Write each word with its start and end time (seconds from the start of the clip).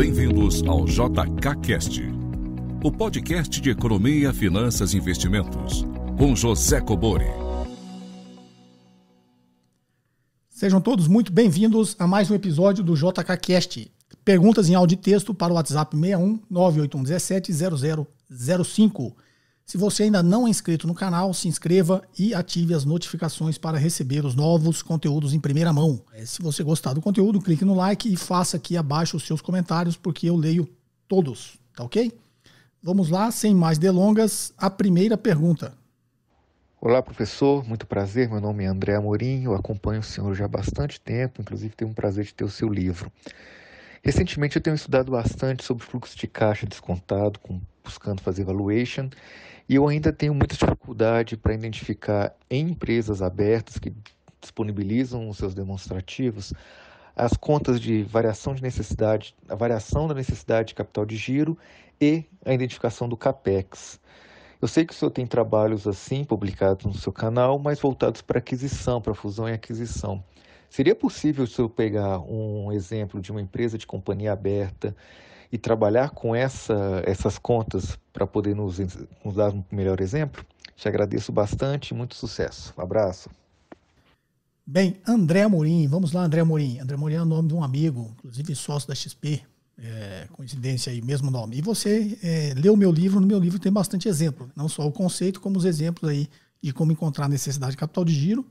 Bem-vindos 0.00 0.62
ao 0.62 0.86
JKCast, 0.86 2.00
o 2.82 2.90
podcast 2.90 3.60
de 3.60 3.68
economia, 3.68 4.32
finanças 4.32 4.94
e 4.94 4.96
investimentos, 4.96 5.84
com 6.16 6.34
José 6.34 6.80
Cobori. 6.80 7.26
Sejam 10.48 10.80
todos 10.80 11.06
muito 11.06 11.30
bem-vindos 11.30 11.96
a 11.98 12.06
mais 12.06 12.30
um 12.30 12.34
episódio 12.34 12.82
do 12.82 12.94
JKCast. 12.94 13.92
Perguntas 14.24 14.70
em 14.70 14.74
áudio 14.74 14.94
e 14.94 14.98
texto 14.98 15.34
para 15.34 15.52
o 15.52 15.56
WhatsApp 15.56 15.94
61 15.94 16.40
98117 16.48 17.52
0005. 18.64 19.14
Se 19.70 19.78
você 19.78 20.02
ainda 20.02 20.20
não 20.20 20.48
é 20.48 20.50
inscrito 20.50 20.84
no 20.84 20.94
canal, 20.96 21.32
se 21.32 21.46
inscreva 21.46 22.02
e 22.18 22.34
ative 22.34 22.74
as 22.74 22.84
notificações 22.84 23.56
para 23.56 23.78
receber 23.78 24.24
os 24.24 24.34
novos 24.34 24.82
conteúdos 24.82 25.32
em 25.32 25.38
primeira 25.38 25.72
mão. 25.72 26.02
É, 26.12 26.26
se 26.26 26.42
você 26.42 26.64
gostar 26.64 26.92
do 26.92 27.00
conteúdo, 27.00 27.40
clique 27.40 27.64
no 27.64 27.76
like 27.76 28.12
e 28.12 28.16
faça 28.16 28.56
aqui 28.56 28.76
abaixo 28.76 29.16
os 29.16 29.24
seus 29.24 29.40
comentários, 29.40 29.96
porque 29.96 30.28
eu 30.28 30.34
leio 30.34 30.68
todos, 31.06 31.56
tá 31.76 31.84
ok? 31.84 32.12
Vamos 32.82 33.10
lá, 33.10 33.30
sem 33.30 33.54
mais 33.54 33.78
delongas, 33.78 34.52
a 34.58 34.68
primeira 34.68 35.16
pergunta. 35.16 35.72
Olá, 36.80 37.00
professor, 37.00 37.64
muito 37.64 37.86
prazer. 37.86 38.28
Meu 38.28 38.40
nome 38.40 38.64
é 38.64 38.66
André 38.66 38.96
Amorim, 38.96 39.44
eu 39.44 39.54
acompanho 39.54 40.00
o 40.00 40.02
senhor 40.02 40.34
já 40.34 40.46
há 40.46 40.48
bastante 40.48 41.00
tempo, 41.00 41.42
inclusive 41.42 41.76
tenho 41.76 41.92
o 41.92 41.94
prazer 41.94 42.24
de 42.24 42.34
ter 42.34 42.42
o 42.42 42.50
seu 42.50 42.68
livro. 42.68 43.08
Recentemente 44.02 44.56
eu 44.56 44.62
tenho 44.62 44.74
estudado 44.74 45.12
bastante 45.12 45.62
sobre 45.62 45.84
fluxo 45.84 46.18
de 46.18 46.26
caixa 46.26 46.66
descontado, 46.66 47.38
com, 47.38 47.60
buscando 47.84 48.20
fazer 48.20 48.42
valuation, 48.42 49.08
e 49.70 49.76
eu 49.76 49.86
ainda 49.86 50.12
tenho 50.12 50.34
muita 50.34 50.56
dificuldade 50.56 51.36
para 51.36 51.54
identificar 51.54 52.34
em 52.50 52.70
empresas 52.70 53.22
abertas 53.22 53.78
que 53.78 53.92
disponibilizam 54.40 55.28
os 55.28 55.36
seus 55.36 55.54
demonstrativos 55.54 56.52
as 57.14 57.36
contas 57.36 57.80
de 57.80 58.02
variação 58.02 58.52
de 58.52 58.64
necessidade, 58.64 59.32
a 59.48 59.54
variação 59.54 60.08
da 60.08 60.14
necessidade 60.14 60.68
de 60.68 60.74
capital 60.74 61.06
de 61.06 61.16
giro 61.16 61.56
e 62.00 62.24
a 62.44 62.52
identificação 62.52 63.08
do 63.08 63.16
CAPEX. 63.16 64.00
Eu 64.60 64.66
sei 64.66 64.84
que 64.84 64.92
o 64.92 64.96
senhor 64.96 65.12
tem 65.12 65.24
trabalhos 65.24 65.86
assim 65.86 66.24
publicados 66.24 66.84
no 66.84 66.94
seu 66.94 67.12
canal, 67.12 67.56
mas 67.56 67.78
voltados 67.78 68.22
para 68.22 68.40
aquisição, 68.40 69.00
para 69.00 69.14
fusão 69.14 69.48
e 69.48 69.52
aquisição. 69.52 70.24
Seria 70.68 70.96
possível 70.96 71.44
o 71.44 71.46
senhor 71.46 71.68
pegar 71.68 72.18
um 72.18 72.72
exemplo 72.72 73.20
de 73.20 73.30
uma 73.30 73.40
empresa 73.40 73.78
de 73.78 73.86
companhia 73.86 74.32
aberta 74.32 74.96
e 75.52 75.58
trabalhar 75.58 76.10
com 76.10 76.34
essa, 76.34 77.02
essas 77.04 77.38
contas 77.38 77.98
para 78.12 78.26
poder 78.26 78.54
nos, 78.54 78.78
nos 79.24 79.34
dar 79.34 79.52
um 79.52 79.64
melhor 79.70 80.00
exemplo? 80.00 80.44
Te 80.76 80.88
agradeço 80.88 81.32
bastante 81.32 81.90
e 81.90 81.94
muito 81.94 82.14
sucesso. 82.14 82.72
Um 82.78 82.82
abraço. 82.82 83.28
Bem, 84.66 84.96
André 85.06 85.42
Amorim, 85.42 85.88
vamos 85.88 86.12
lá, 86.12 86.24
André 86.24 86.40
Amorim. 86.40 86.78
André 86.78 86.94
Amorim 86.94 87.14
é 87.16 87.22
o 87.22 87.24
nome 87.24 87.48
de 87.48 87.54
um 87.54 87.62
amigo, 87.62 88.14
inclusive 88.18 88.54
sócio 88.54 88.88
da 88.88 88.94
XP, 88.94 89.42
é, 89.76 90.28
coincidência 90.32 90.92
aí, 90.92 91.02
mesmo 91.02 91.30
nome. 91.30 91.56
E 91.56 91.60
você 91.60 92.16
é, 92.22 92.54
leu 92.54 92.76
meu 92.76 92.92
livro, 92.92 93.18
no 93.18 93.26
meu 93.26 93.38
livro 93.38 93.58
tem 93.58 93.72
bastante 93.72 94.08
exemplo, 94.08 94.50
não 94.54 94.68
só 94.68 94.86
o 94.86 94.92
conceito, 94.92 95.40
como 95.40 95.58
os 95.58 95.64
exemplos 95.64 96.08
aí 96.08 96.28
de 96.62 96.72
como 96.72 96.92
encontrar 96.92 97.28
necessidade 97.28 97.72
de 97.72 97.78
capital 97.78 98.04
de 98.04 98.12
giro 98.12 98.46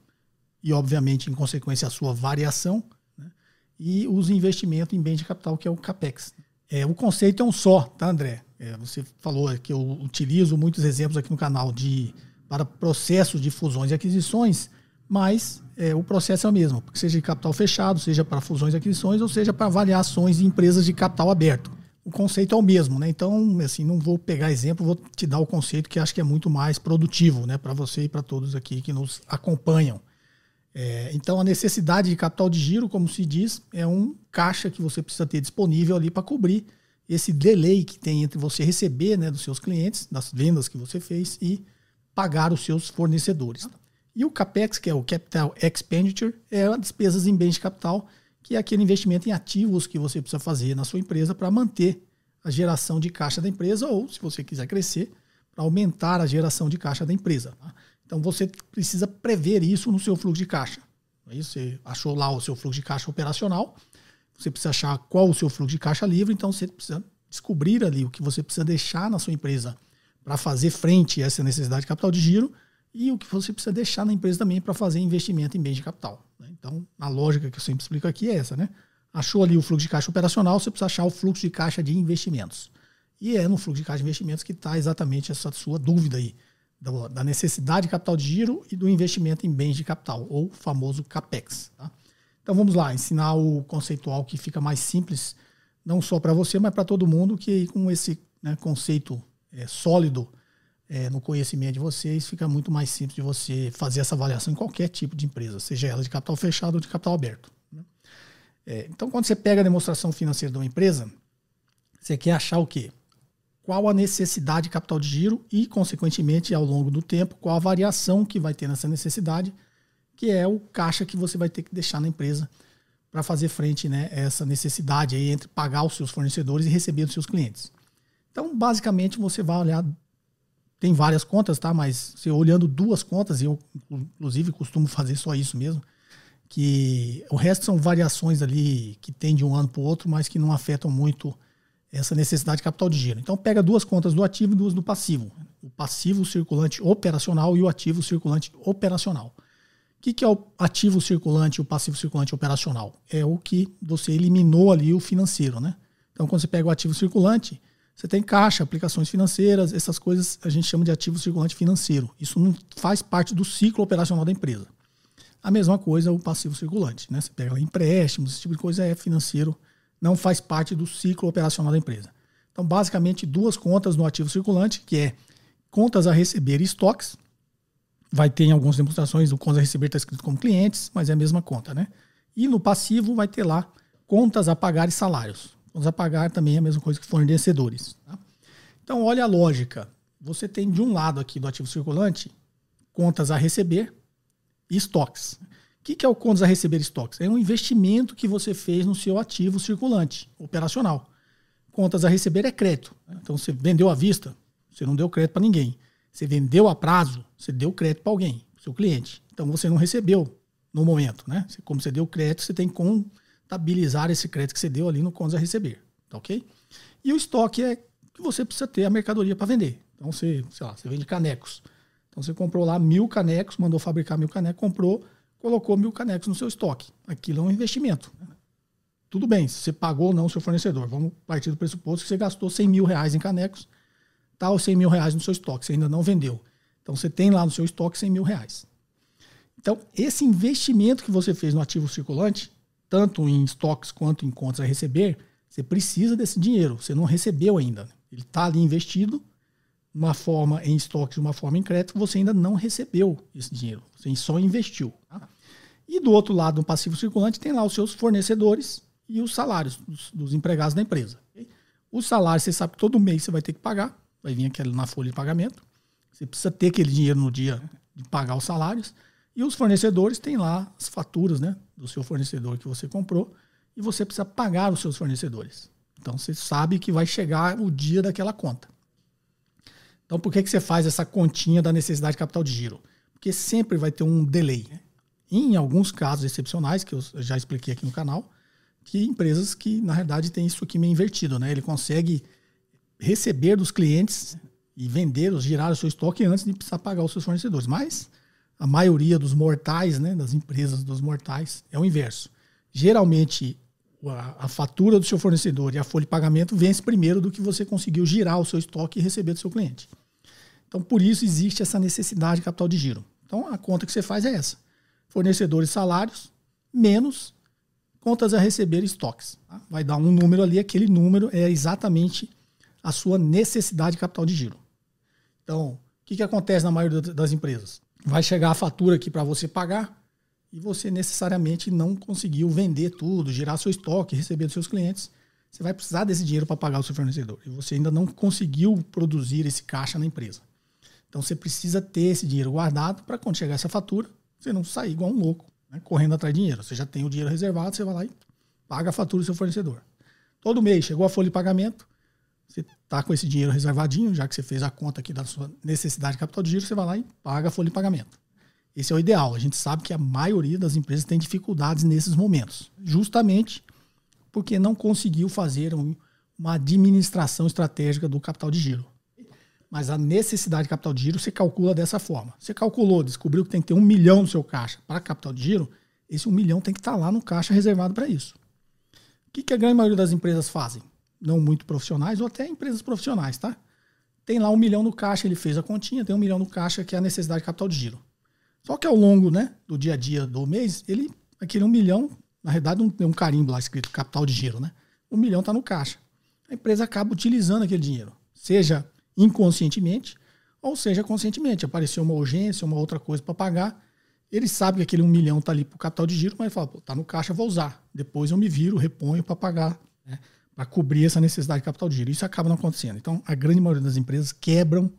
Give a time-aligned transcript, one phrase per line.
[0.62, 2.84] e, obviamente, em consequência, a sua variação,
[3.18, 3.32] né?
[3.80, 6.34] e os investimentos em bens de capital, que é o CAPEX.
[6.70, 8.42] É, o conceito é um só, tá, André?
[8.60, 12.14] É, você falou que eu utilizo muitos exemplos aqui no canal de
[12.48, 14.70] para processos de fusões e aquisições,
[15.08, 18.78] mas é, o processo é o mesmo, seja de capital fechado, seja para fusões e
[18.78, 21.72] aquisições, ou seja para avaliações de empresas de capital aberto.
[22.04, 23.08] O conceito é o mesmo, né?
[23.08, 26.24] Então, assim, não vou pegar exemplo, vou te dar o conceito que acho que é
[26.24, 30.02] muito mais produtivo, né, para você e para todos aqui que nos acompanham.
[30.74, 34.82] É, então, a necessidade de capital de giro, como se diz, é um caixa que
[34.82, 36.66] você precisa ter disponível ali para cobrir
[37.08, 41.00] esse delay que tem entre você receber né, dos seus clientes, das vendas que você
[41.00, 41.66] fez e
[42.14, 43.68] pagar os seus fornecedores.
[44.16, 48.08] E o CAPEX, que é o Capital Expenditure, é as despesas em bens de capital,
[48.44, 52.06] que é aquele investimento em ativos que você precisa fazer na sua empresa para manter
[52.44, 55.12] a geração de caixa da empresa ou, se você quiser crescer,
[55.54, 57.54] para aumentar a geração de caixa da empresa.
[57.60, 57.74] Tá?
[58.10, 60.82] Então você precisa prever isso no seu fluxo de caixa.
[61.28, 63.76] Aí você achou lá o seu fluxo de caixa operacional,
[64.36, 68.04] você precisa achar qual o seu fluxo de caixa livre, então você precisa descobrir ali
[68.04, 69.78] o que você precisa deixar na sua empresa
[70.24, 72.52] para fazer frente a essa necessidade de capital de giro
[72.92, 75.84] e o que você precisa deixar na empresa também para fazer investimento em bens de
[75.84, 76.26] capital.
[76.40, 76.48] Né?
[76.58, 78.70] Então, a lógica que eu sempre explico aqui é essa, né?
[79.14, 81.96] Achou ali o fluxo de caixa operacional, você precisa achar o fluxo de caixa de
[81.96, 82.72] investimentos.
[83.22, 86.36] E é no fluxo de caixa de investimentos que está exatamente essa sua dúvida aí
[86.82, 91.04] da necessidade de capital de giro e do investimento em bens de capital, ou famoso
[91.04, 91.72] CAPEX.
[91.78, 91.92] Tá?
[92.42, 95.36] Então vamos lá, ensinar o conceitual que fica mais simples,
[95.86, 100.28] não só para você, mas para todo mundo, que com esse né, conceito é, sólido
[100.88, 104.56] é, no conhecimento de vocês, fica muito mais simples de você fazer essa avaliação em
[104.56, 107.52] qualquer tipo de empresa, seja ela de capital fechado ou de capital aberto.
[107.72, 107.84] Né?
[108.66, 111.12] É, então, quando você pega a demonstração financeira de uma empresa,
[112.00, 112.92] você quer achar o quê?
[113.70, 117.60] Qual a necessidade de capital de giro e, consequentemente, ao longo do tempo, qual a
[117.60, 119.54] variação que vai ter nessa necessidade,
[120.16, 122.50] que é o caixa que você vai ter que deixar na empresa
[123.12, 127.06] para fazer frente né, a essa necessidade aí entre pagar os seus fornecedores e receber
[127.06, 127.72] dos seus clientes.
[128.32, 129.86] Então, basicamente, você vai olhar.
[130.80, 131.72] Tem várias contas, tá?
[131.72, 133.60] Mas você olhando duas contas, e eu,
[133.92, 135.80] inclusive, costumo fazer só isso mesmo,
[136.50, 140.28] que o resto são variações ali que tem de um ano para o outro, mas
[140.28, 141.38] que não afetam muito
[141.92, 143.20] essa necessidade de capital de giro.
[143.20, 145.32] Então pega duas contas do ativo e duas do passivo.
[145.62, 149.34] O passivo circulante operacional e o ativo circulante operacional.
[149.38, 152.96] O que, que é o ativo circulante e o passivo circulante operacional?
[153.10, 155.76] É o que você eliminou ali o financeiro, né?
[156.14, 157.62] Então quando você pega o ativo circulante,
[157.96, 162.10] você tem caixa, aplicações financeiras, essas coisas a gente chama de ativo circulante financeiro.
[162.20, 164.68] Isso não faz parte do ciclo operacional da empresa.
[165.44, 167.20] A mesma coisa o passivo circulante, né?
[167.20, 169.58] Você pega empréstimos, esse tipo de coisa é financeiro
[170.02, 172.10] não faz parte do ciclo operacional da empresa.
[172.52, 175.16] Então, basicamente, duas contas no ativo circulante, que é
[175.70, 177.18] contas a receber e estoques.
[178.12, 181.14] Vai ter em algumas demonstrações o contas a receber está escrito como clientes, mas é
[181.14, 181.88] a mesma conta, né?
[182.36, 183.72] E no passivo vai ter lá
[184.08, 185.56] contas a pagar e salários.
[185.72, 187.96] Contas a pagar também é a mesma coisa que fornecedores.
[188.06, 188.18] Tá?
[188.84, 189.88] Então, olha a lógica.
[190.20, 192.32] Você tem de um lado aqui do ativo circulante
[192.92, 193.94] contas a receber
[194.70, 195.40] e estoques.
[195.90, 197.20] Que, que é o contas a receber estoques?
[197.20, 201.10] É um investimento que você fez no seu ativo circulante, operacional.
[201.72, 202.96] contas a receber é crédito.
[203.10, 204.38] Então você vendeu à vista,
[204.72, 205.76] você não deu crédito para ninguém.
[206.12, 209.24] Você vendeu a prazo, você deu crédito para alguém, seu cliente.
[209.34, 210.32] Então você não recebeu
[210.72, 211.48] no momento, né?
[211.66, 215.12] Como você deu crédito, você tem que contabilizar esse crédito que você deu ali no
[215.12, 216.46] contas a receber, tá ok?
[217.04, 219.84] E o estoque é que você precisa ter a mercadoria para vender.
[219.96, 221.64] Então você, sei lá, você vende canecos.
[222.10, 225.04] Então você comprou lá mil canecos, mandou fabricar mil canecos, comprou,
[225.40, 226.92] colocou mil canecos no seu estoque.
[227.08, 228.12] Aquilo é um investimento.
[229.10, 230.88] Tudo bem, se você pagou ou não o seu fornecedor.
[230.88, 233.68] Vamos partir do pressuposto que você gastou 100 mil reais em canecos,
[234.38, 236.40] tá os 100 mil reais no seu estoque, você ainda não vendeu.
[236.84, 238.68] Então você tem lá no seu estoque 100 mil reais.
[239.58, 242.50] Então, esse investimento que você fez no ativo circulante,
[242.88, 245.18] tanto em estoques quanto em contas a receber,
[245.50, 246.82] você precisa desse dinheiro.
[246.82, 247.90] Você não recebeu ainda.
[248.10, 249.22] Ele está ali investido,
[249.94, 253.84] uma forma em estoque de uma forma em crédito, você ainda não recebeu esse dinheiro.
[253.96, 254.94] Você só investiu.
[255.10, 255.28] Tá?
[255.88, 259.78] E do outro lado, no passivo circulante, tem lá os seus fornecedores e os salários
[259.78, 261.20] dos, dos empregados da empresa.
[261.32, 261.48] Okay?
[261.92, 264.72] Os salários, você sabe que todo mês você vai ter que pagar, vai vir aquele
[264.72, 265.64] na folha de pagamento.
[266.12, 267.62] Você precisa ter aquele dinheiro no dia
[267.96, 268.94] de pagar os salários.
[269.36, 273.34] E os fornecedores têm lá as faturas né, do seu fornecedor que você comprou
[273.76, 275.72] e você precisa pagar os seus fornecedores.
[276.00, 278.68] Então você sabe que vai chegar o dia daquela conta.
[280.10, 282.82] Então por que, que você faz essa continha da necessidade de capital de giro?
[283.14, 284.66] Porque sempre vai ter um delay.
[284.68, 284.80] Né?
[285.32, 288.28] Em alguns casos excepcionais, que eu já expliquei aqui no canal,
[288.84, 291.38] que empresas que, na verdade, têm isso aqui meio invertido.
[291.38, 291.52] Né?
[291.52, 292.24] Ele consegue
[293.00, 294.36] receber dos clientes
[294.76, 297.68] e vender, girar o seu estoque antes de precisar pagar os seus fornecedores.
[297.68, 298.10] Mas
[298.58, 302.32] a maioria dos mortais, né, das empresas dos mortais, é o inverso.
[302.74, 303.56] Geralmente,
[304.40, 307.64] a, fatura do seu fornecedor e a folha de pagamento vence primeiro do que você
[307.64, 309.88] conseguiu girar o seu estoque e receber do seu cliente.
[310.70, 313.04] Então, por isso existe essa necessidade de capital de giro.
[313.26, 314.58] Então, a conta que você faz é essa:
[315.10, 316.32] fornecedores salários
[316.72, 317.34] menos
[318.00, 319.38] contas a receber estoques.
[319.48, 319.60] Tá?
[319.70, 322.30] Vai dar um número ali, aquele número é exatamente
[322.84, 324.58] a sua necessidade de capital de giro.
[325.44, 327.82] Então, o que, que acontece na maioria das empresas?
[328.06, 330.00] Vai chegar a fatura aqui para você pagar
[330.54, 335.12] e você necessariamente não conseguiu vender tudo, girar seu estoque, receber dos seus clientes.
[335.52, 337.40] Você vai precisar desse dinheiro para pagar o seu fornecedor.
[337.46, 340.42] E você ainda não conseguiu produzir esse caixa na empresa.
[341.10, 344.08] Então você precisa ter esse dinheiro guardado para quando chegar essa fatura,
[344.40, 346.64] você não sair igual um louco né, correndo atrás de dinheiro.
[346.64, 348.12] Você já tem o dinheiro reservado, você vai lá e
[348.68, 349.82] paga a fatura do seu fornecedor.
[350.40, 351.88] Todo mês chegou a folha de pagamento,
[352.48, 355.52] você está com esse dinheiro reservadinho, já que você fez a conta aqui da sua
[355.64, 358.18] necessidade de capital de giro, você vai lá e paga a folha de pagamento.
[358.76, 359.36] Esse é o ideal.
[359.36, 363.64] A gente sabe que a maioria das empresas tem dificuldades nesses momentos, justamente
[364.32, 368.86] porque não conseguiu fazer uma administração estratégica do capital de giro.
[369.70, 372.34] Mas a necessidade de capital de giro você calcula dessa forma.
[372.40, 375.44] Você calculou, descobriu que tem que ter um milhão no seu caixa para capital de
[375.44, 375.70] giro,
[376.10, 378.34] esse um milhão tem que estar tá lá no caixa reservado para isso.
[379.28, 380.82] O que, que a grande maioria das empresas fazem?
[381.22, 383.56] Não muito profissionais ou até empresas profissionais, tá?
[384.26, 386.84] Tem lá um milhão no caixa, ele fez a continha, tem um milhão no caixa
[386.84, 388.04] que é a necessidade de capital de giro.
[388.64, 392.10] Só que ao longo né, do dia a dia do mês, ele, aquele um milhão,
[392.44, 394.72] na realidade, não tem um carimbo lá escrito capital de giro, né?
[395.12, 395.98] Um milhão está no caixa.
[396.50, 398.90] A empresa acaba utilizando aquele dinheiro, seja
[399.24, 400.16] inconscientemente,
[400.62, 401.66] ou seja, conscientemente.
[401.66, 403.86] Apareceu uma urgência, uma outra coisa para pagar.
[404.32, 406.54] Ele sabe que aquele um milhão está ali para o capital de giro, mas ele
[406.54, 407.84] fala, está no caixa, vou usar.
[407.94, 410.20] Depois eu me viro, reponho para pagar, né,
[410.56, 412.12] para cobrir essa necessidade de capital de giro.
[412.12, 412.98] Isso acaba não acontecendo.
[412.98, 414.92] Então, a grande maioria das empresas quebram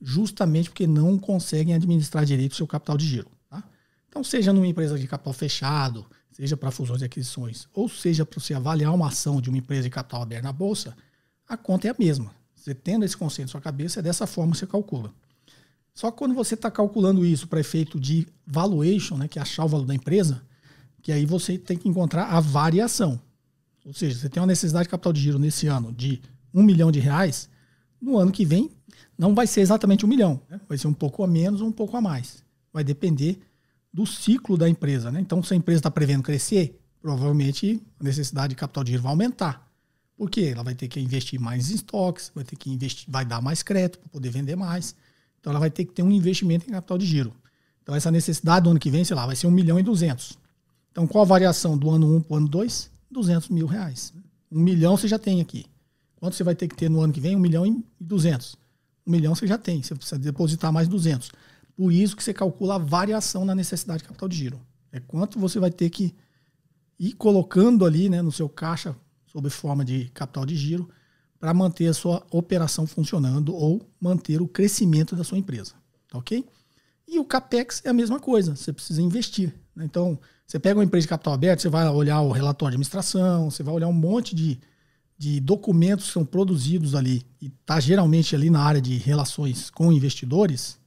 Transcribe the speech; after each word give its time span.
justamente 0.00 0.70
porque 0.70 0.86
não 0.86 1.18
conseguem 1.18 1.74
administrar 1.74 2.24
direito 2.24 2.52
o 2.52 2.56
seu 2.56 2.66
capital 2.66 2.96
de 2.96 3.06
giro. 3.06 3.30
Tá? 3.48 3.62
Então, 4.08 4.24
seja 4.24 4.52
numa 4.52 4.66
empresa 4.66 4.98
de 4.98 5.06
capital 5.06 5.32
fechado, 5.32 6.06
seja 6.32 6.56
para 6.56 6.70
fusões 6.70 7.02
e 7.02 7.04
aquisições, 7.04 7.68
ou 7.74 7.88
seja 7.88 8.24
para 8.24 8.40
você 8.40 8.54
avaliar 8.54 8.94
uma 8.94 9.08
ação 9.08 9.40
de 9.40 9.50
uma 9.50 9.58
empresa 9.58 9.82
de 9.82 9.90
capital 9.90 10.22
aberto 10.22 10.44
na 10.44 10.52
bolsa, 10.52 10.96
a 11.46 11.56
conta 11.56 11.88
é 11.88 11.90
a 11.90 11.96
mesma. 11.98 12.34
Você 12.62 12.76
tendo 12.76 13.04
esse 13.04 13.16
conceito 13.16 13.48
na 13.48 13.50
sua 13.50 13.60
cabeça, 13.60 13.98
é 13.98 14.02
dessa 14.02 14.24
forma 14.24 14.52
que 14.52 14.58
você 14.58 14.68
calcula. 14.68 15.12
Só 15.92 16.12
que 16.12 16.18
quando 16.18 16.32
você 16.32 16.54
está 16.54 16.70
calculando 16.70 17.26
isso 17.26 17.48
para 17.48 17.58
efeito 17.58 17.98
de 17.98 18.28
valuation, 18.46 19.16
né, 19.16 19.26
que 19.26 19.36
é 19.36 19.42
achar 19.42 19.64
o 19.64 19.68
valor 19.68 19.84
da 19.84 19.92
empresa, 19.92 20.40
que 21.02 21.10
aí 21.10 21.26
você 21.26 21.58
tem 21.58 21.76
que 21.76 21.88
encontrar 21.88 22.26
a 22.26 22.38
variação. 22.38 23.20
Ou 23.84 23.92
seja, 23.92 24.16
você 24.16 24.28
tem 24.28 24.40
uma 24.40 24.46
necessidade 24.46 24.84
de 24.84 24.90
capital 24.90 25.12
de 25.12 25.20
giro 25.20 25.40
nesse 25.40 25.66
ano 25.66 25.92
de 25.92 26.22
um 26.54 26.62
milhão 26.62 26.92
de 26.92 27.00
reais, 27.00 27.50
no 28.00 28.16
ano 28.16 28.30
que 28.30 28.44
vem 28.44 28.70
não 29.18 29.34
vai 29.34 29.48
ser 29.48 29.60
exatamente 29.60 30.06
um 30.06 30.08
milhão, 30.08 30.40
né? 30.48 30.60
vai 30.68 30.78
ser 30.78 30.86
um 30.86 30.94
pouco 30.94 31.24
a 31.24 31.26
menos 31.26 31.60
ou 31.60 31.66
um 31.66 31.72
pouco 31.72 31.96
a 31.96 32.00
mais. 32.00 32.44
Vai 32.72 32.84
depender 32.84 33.40
do 33.92 34.06
ciclo 34.06 34.56
da 34.56 34.68
empresa. 34.68 35.10
Né? 35.10 35.20
Então, 35.20 35.42
se 35.42 35.52
a 35.52 35.56
empresa 35.56 35.80
está 35.80 35.90
prevendo 35.90 36.22
crescer, 36.22 36.80
provavelmente 37.00 37.82
a 37.98 38.04
necessidade 38.04 38.50
de 38.50 38.54
capital 38.54 38.84
de 38.84 38.92
giro 38.92 39.02
vai 39.02 39.10
aumentar. 39.10 39.68
Por 40.22 40.30
quê? 40.30 40.52
Ela 40.54 40.62
vai 40.62 40.72
ter 40.72 40.86
que 40.86 41.00
investir 41.00 41.40
mais 41.40 41.68
em 41.68 41.74
estoques, 41.74 42.30
vai 42.32 42.44
ter 42.44 42.54
que 42.54 42.70
investir, 42.70 43.06
vai 43.10 43.24
dar 43.24 43.42
mais 43.42 43.60
crédito 43.60 43.98
para 43.98 44.08
poder 44.08 44.30
vender 44.30 44.54
mais. 44.54 44.94
Então 45.40 45.50
ela 45.50 45.58
vai 45.58 45.68
ter 45.68 45.84
que 45.84 45.92
ter 45.92 46.04
um 46.04 46.12
investimento 46.12 46.64
em 46.64 46.70
capital 46.70 46.96
de 46.96 47.04
giro. 47.04 47.34
Então 47.82 47.92
essa 47.92 48.08
necessidade 48.08 48.62
do 48.62 48.70
ano 48.70 48.78
que 48.78 48.88
vem, 48.88 49.04
sei 49.04 49.16
lá, 49.16 49.26
vai 49.26 49.34
ser 49.34 49.48
1 49.48 49.50
milhão 49.50 49.80
e 49.80 49.82
200. 49.82 50.38
Então 50.92 51.08
qual 51.08 51.22
a 51.22 51.26
variação 51.26 51.76
do 51.76 51.90
ano 51.90 52.18
1 52.18 52.20
para 52.20 52.34
o 52.34 52.36
ano 52.36 52.48
2? 52.48 52.88
200 53.10 53.48
mil 53.48 53.66
reais. 53.66 54.14
1 54.48 54.60
milhão 54.60 54.96
você 54.96 55.08
já 55.08 55.18
tem 55.18 55.40
aqui. 55.40 55.66
Quanto 56.14 56.36
você 56.36 56.44
vai 56.44 56.54
ter 56.54 56.68
que 56.68 56.76
ter 56.76 56.88
no 56.88 57.00
ano 57.00 57.12
que 57.12 57.20
vem? 57.20 57.34
1 57.34 57.40
milhão 57.40 57.66
e 57.66 57.84
200. 57.98 58.54
1 59.04 59.10
milhão 59.10 59.34
você 59.34 59.48
já 59.48 59.58
tem, 59.58 59.82
você 59.82 59.92
precisa 59.92 60.20
depositar 60.20 60.72
mais 60.72 60.86
200. 60.86 61.32
Por 61.76 61.92
isso 61.92 62.14
que 62.14 62.22
você 62.22 62.32
calcula 62.32 62.76
a 62.76 62.78
variação 62.78 63.44
na 63.44 63.56
necessidade 63.56 64.04
de 64.04 64.08
capital 64.08 64.28
de 64.28 64.36
giro. 64.36 64.60
É 64.92 65.00
quanto 65.00 65.40
você 65.40 65.58
vai 65.58 65.72
ter 65.72 65.90
que 65.90 66.14
ir 66.96 67.12
colocando 67.14 67.84
ali 67.84 68.08
né, 68.08 68.22
no 68.22 68.30
seu 68.30 68.48
caixa 68.48 68.94
sob 69.32 69.48
forma 69.48 69.84
de 69.84 70.10
capital 70.12 70.44
de 70.44 70.54
giro 70.54 70.88
para 71.40 71.54
manter 71.54 71.86
a 71.86 71.94
sua 71.94 72.24
operação 72.30 72.86
funcionando 72.86 73.54
ou 73.54 73.84
manter 74.00 74.40
o 74.42 74.46
crescimento 74.46 75.16
da 75.16 75.24
sua 75.24 75.38
empresa. 75.38 75.72
Tá 76.08 76.18
ok? 76.18 76.44
E 77.08 77.18
o 77.18 77.24
CAPEX 77.24 77.82
é 77.84 77.88
a 77.88 77.92
mesma 77.92 78.20
coisa, 78.20 78.54
você 78.54 78.72
precisa 78.72 79.02
investir. 79.02 79.52
Né? 79.74 79.84
Então, 79.84 80.18
você 80.46 80.58
pega 80.58 80.78
uma 80.78 80.84
empresa 80.84 81.04
de 81.04 81.08
capital 81.08 81.32
aberto, 81.32 81.60
você 81.60 81.68
vai 81.68 81.88
olhar 81.88 82.20
o 82.20 82.30
relatório 82.30 82.72
de 82.72 82.76
administração, 82.76 83.50
você 83.50 83.62
vai 83.62 83.74
olhar 83.74 83.88
um 83.88 83.92
monte 83.92 84.34
de, 84.34 84.60
de 85.16 85.40
documentos 85.40 86.06
que 86.06 86.12
são 86.12 86.24
produzidos 86.24 86.94
ali 86.94 87.26
e 87.40 87.46
está 87.46 87.80
geralmente 87.80 88.36
ali 88.36 88.50
na 88.50 88.60
área 88.60 88.80
de 88.80 88.96
relações 88.98 89.70
com 89.70 89.90
investidores, 89.90 90.78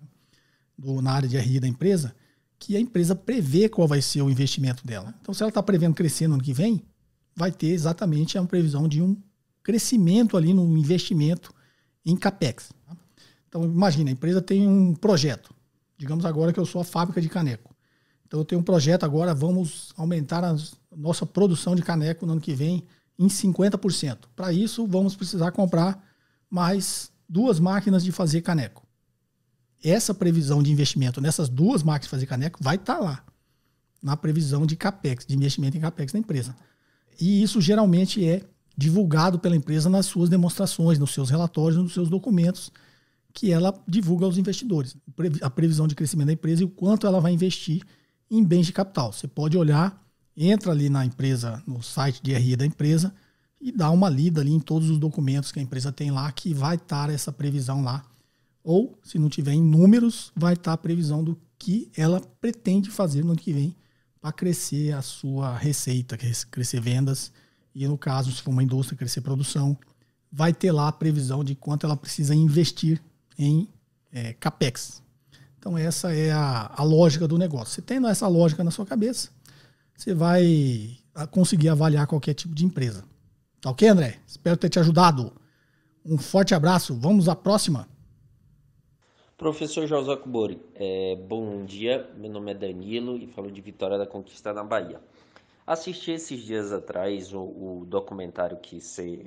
do, 0.78 1.02
na 1.02 1.12
área 1.12 1.28
de 1.28 1.38
RI 1.38 1.60
da 1.60 1.68
empresa, 1.68 2.16
que 2.58 2.75
a 2.75 2.80
empresa 2.80 3.16
prevê 3.16 3.68
qual 3.68 3.88
vai 3.88 4.02
ser 4.02 4.22
o 4.22 4.30
investimento 4.30 4.86
dela. 4.86 5.14
Então, 5.22 5.34
se 5.34 5.42
ela 5.44 5.50
está 5.50 5.62
prevendo 5.62 5.96
crescer 5.96 6.28
no 6.28 6.36
ano 6.36 6.44
que 6.44 6.54
vem, 6.54 6.82
vai 7.36 7.51
ter 7.51 7.68
exatamente 7.68 8.38
a 8.38 8.44
previsão 8.44 8.88
de 8.88 9.01
um 9.01 9.18
crescimento 9.62 10.38
ali 10.38 10.54
no 10.54 10.77
investimento 10.77 11.54
em 12.06 12.15
capex. 12.15 12.72
Tá? 12.86 12.96
Então, 13.50 13.63
imagina, 13.65 14.10
a 14.10 14.13
empresa 14.13 14.42
tem 14.42 14.68
um 14.68 14.94
projeto. 14.94 15.54
Digamos 15.98 16.25
agora 16.25 16.54
que 16.54 16.60
eu 16.60 16.65
sou 16.65 16.82
a 16.82 16.86
fábrica 16.86 17.20
de 17.20 17.30
caneco. 17.30 17.75
Então, 18.25 18.39
eu 18.39 18.46
tenho 18.46 18.62
um 18.62 18.63
projeto 18.63 19.04
agora, 19.04 19.34
vamos 19.34 19.94
aumentar 19.98 20.44
a 20.44 20.56
nossa 20.96 21.25
produção 21.25 21.75
de 21.75 21.82
caneco 21.82 22.25
no 22.25 22.34
ano 22.34 22.42
que 22.42 22.54
vem 22.54 22.86
em 23.18 23.27
50%. 23.27 24.18
Para 24.36 24.51
isso, 24.51 24.86
vamos 24.88 25.15
precisar 25.15 25.51
comprar 25.51 26.04
mais 26.50 27.12
duas 27.27 27.60
máquinas 27.60 28.04
de 28.04 28.12
fazer 28.12 28.42
caneco. 28.42 28.86
Essa 29.84 30.13
previsão 30.13 30.63
de 30.63 30.72
investimento 30.72 31.22
nessas 31.22 31.48
duas 31.50 31.84
máquinas 31.84 32.06
de 32.06 32.10
fazer 32.10 32.25
caneco 32.25 32.60
vai 32.62 32.75
estar 32.75 32.96
tá 32.96 33.00
lá, 33.00 33.24
na 34.01 34.18
previsão 34.18 34.65
de 34.65 34.75
capex, 34.75 35.25
de 35.25 35.36
investimento 35.36 35.77
em 35.77 35.82
capex 35.82 36.12
da 36.12 36.20
empresa. 36.20 36.56
E 37.20 37.42
isso 37.42 37.62
geralmente 37.62 38.26
é 38.26 38.42
divulgado 38.78 39.40
pela 39.40 39.56
empresa 39.56 39.90
nas 39.90 40.06
suas 40.06 40.30
demonstrações, 40.30 41.00
nos 41.00 41.14
seus 41.14 41.30
relatórios, 41.30 41.82
nos 41.82 41.94
seus 41.94 42.10
documentos 42.10 42.72
que 43.34 43.52
ela 43.52 43.74
divulga 43.88 44.26
aos 44.26 44.38
investidores. 44.38 44.96
A 45.42 45.50
previsão 45.50 45.88
de 45.88 45.96
crescimento 45.96 46.28
da 46.28 46.34
empresa 46.34 46.62
e 46.62 46.66
o 46.66 46.70
quanto 46.70 47.06
ela 47.06 47.20
vai 47.20 47.34
investir 47.34 47.84
em 48.32 48.44
bens 48.44 48.66
de 48.66 48.74
capital. 48.74 49.12
Você 49.12 49.28
pode 49.28 49.58
olhar, 49.58 50.02
entra 50.36 50.72
ali 50.72 50.90
na 50.90 51.06
empresa, 51.06 51.62
no 51.68 51.84
site 51.84 52.22
de 52.24 52.34
RI 52.34 52.56
da 52.56 52.66
empresa 52.66 53.14
e 53.60 53.72
dá 53.72 53.90
uma 53.92 54.10
lida 54.10 54.42
ali 54.42 54.52
em 54.52 54.60
todos 54.60 54.90
os 54.90 54.98
documentos 54.98 55.52
que 55.52 55.60
a 55.60 55.62
empresa 55.62 55.92
tem 55.92 56.12
lá 56.12 56.32
que 56.32 56.54
vai 56.54 56.76
estar 56.76 57.10
essa 57.10 57.32
previsão 57.32 57.84
lá. 57.84 58.06
Ou, 58.64 58.98
se 59.04 59.20
não 59.20 59.30
tiver 59.30 59.54
em 59.54 59.62
números, 59.62 60.32
vai 60.36 60.54
estar 60.54 60.74
a 60.74 60.78
previsão 60.78 61.24
do 61.24 61.38
que 61.58 61.90
ela 61.96 62.22
pretende 62.42 62.90
fazer 62.90 63.24
no 63.24 63.32
ano 63.32 63.40
que 63.40 63.54
vem 63.54 63.76
para 64.25 64.32
crescer 64.32 64.91
a 64.91 65.03
sua 65.03 65.55
receita, 65.55 66.17
crescer 66.50 66.82
vendas 66.82 67.32
e 67.75 67.88
no 67.88 67.96
caso, 67.96 68.32
se 68.32 68.41
for 68.41 68.50
uma 68.50 68.63
indústria 68.63 68.98
crescer 68.98 69.22
produção, 69.22 69.77
vai 70.32 70.51
ter 70.51 70.72
lá 70.72 70.88
a 70.88 70.91
previsão 70.91 71.44
de 71.44 71.53
quanto 71.53 71.86
ela 71.86 71.96
precisa 71.96 72.34
investir 72.34 73.00
em 73.38 73.70
é, 74.12 74.34
capex. 74.34 75.03
Então 75.60 75.77
essa 75.77 76.12
é 76.12 76.32
a, 76.32 76.72
a 76.75 76.82
lógica 76.82 77.27
do 77.27 77.38
negócio. 77.38 77.75
Você 77.75 77.84
tendo 77.84 78.08
essa 78.08 78.27
lógica 78.27 78.63
na 78.63 78.72
sua 78.72 78.84
cabeça, 78.84 79.29
você 79.96 80.12
vai 80.15 80.98
conseguir 81.29 81.70
avaliar 81.70 82.08
qualquer 82.08 82.34
tipo 82.34 82.55
de 82.55 82.65
empresa. 82.65 83.03
Tá 83.62 83.70
ok, 83.70 83.88
André? 83.88 84.17
Espero 84.25 84.58
ter 84.58 84.70
te 84.70 84.79
ajudado. 84.79 85.32
Um 86.03 86.17
forte 86.17 86.55
abraço. 86.55 86.96
Vamos 86.96 87.29
à 87.29 87.36
próxima. 87.36 87.88
Professor 89.38 89.86
José 89.86 90.15
Kubori, 90.15 90.62
é, 90.75 91.13
bom 91.18 91.65
dia. 91.65 92.10
Meu 92.15 92.32
nome 92.32 92.51
é 92.51 92.54
Danilo 92.54 93.18
e 93.18 93.27
falo 93.27 93.51
de 93.51 93.60
Vitória 93.60 93.98
da 93.98 94.08
Conquista 94.08 94.54
na 94.54 94.63
Bahia. 94.63 95.01
Assisti 95.68 96.12
esses 96.12 96.39
dias 96.39 96.72
atrás 96.72 97.34
o, 97.34 97.42
o 97.42 97.86
documentário 97.86 98.56
que, 98.56 98.80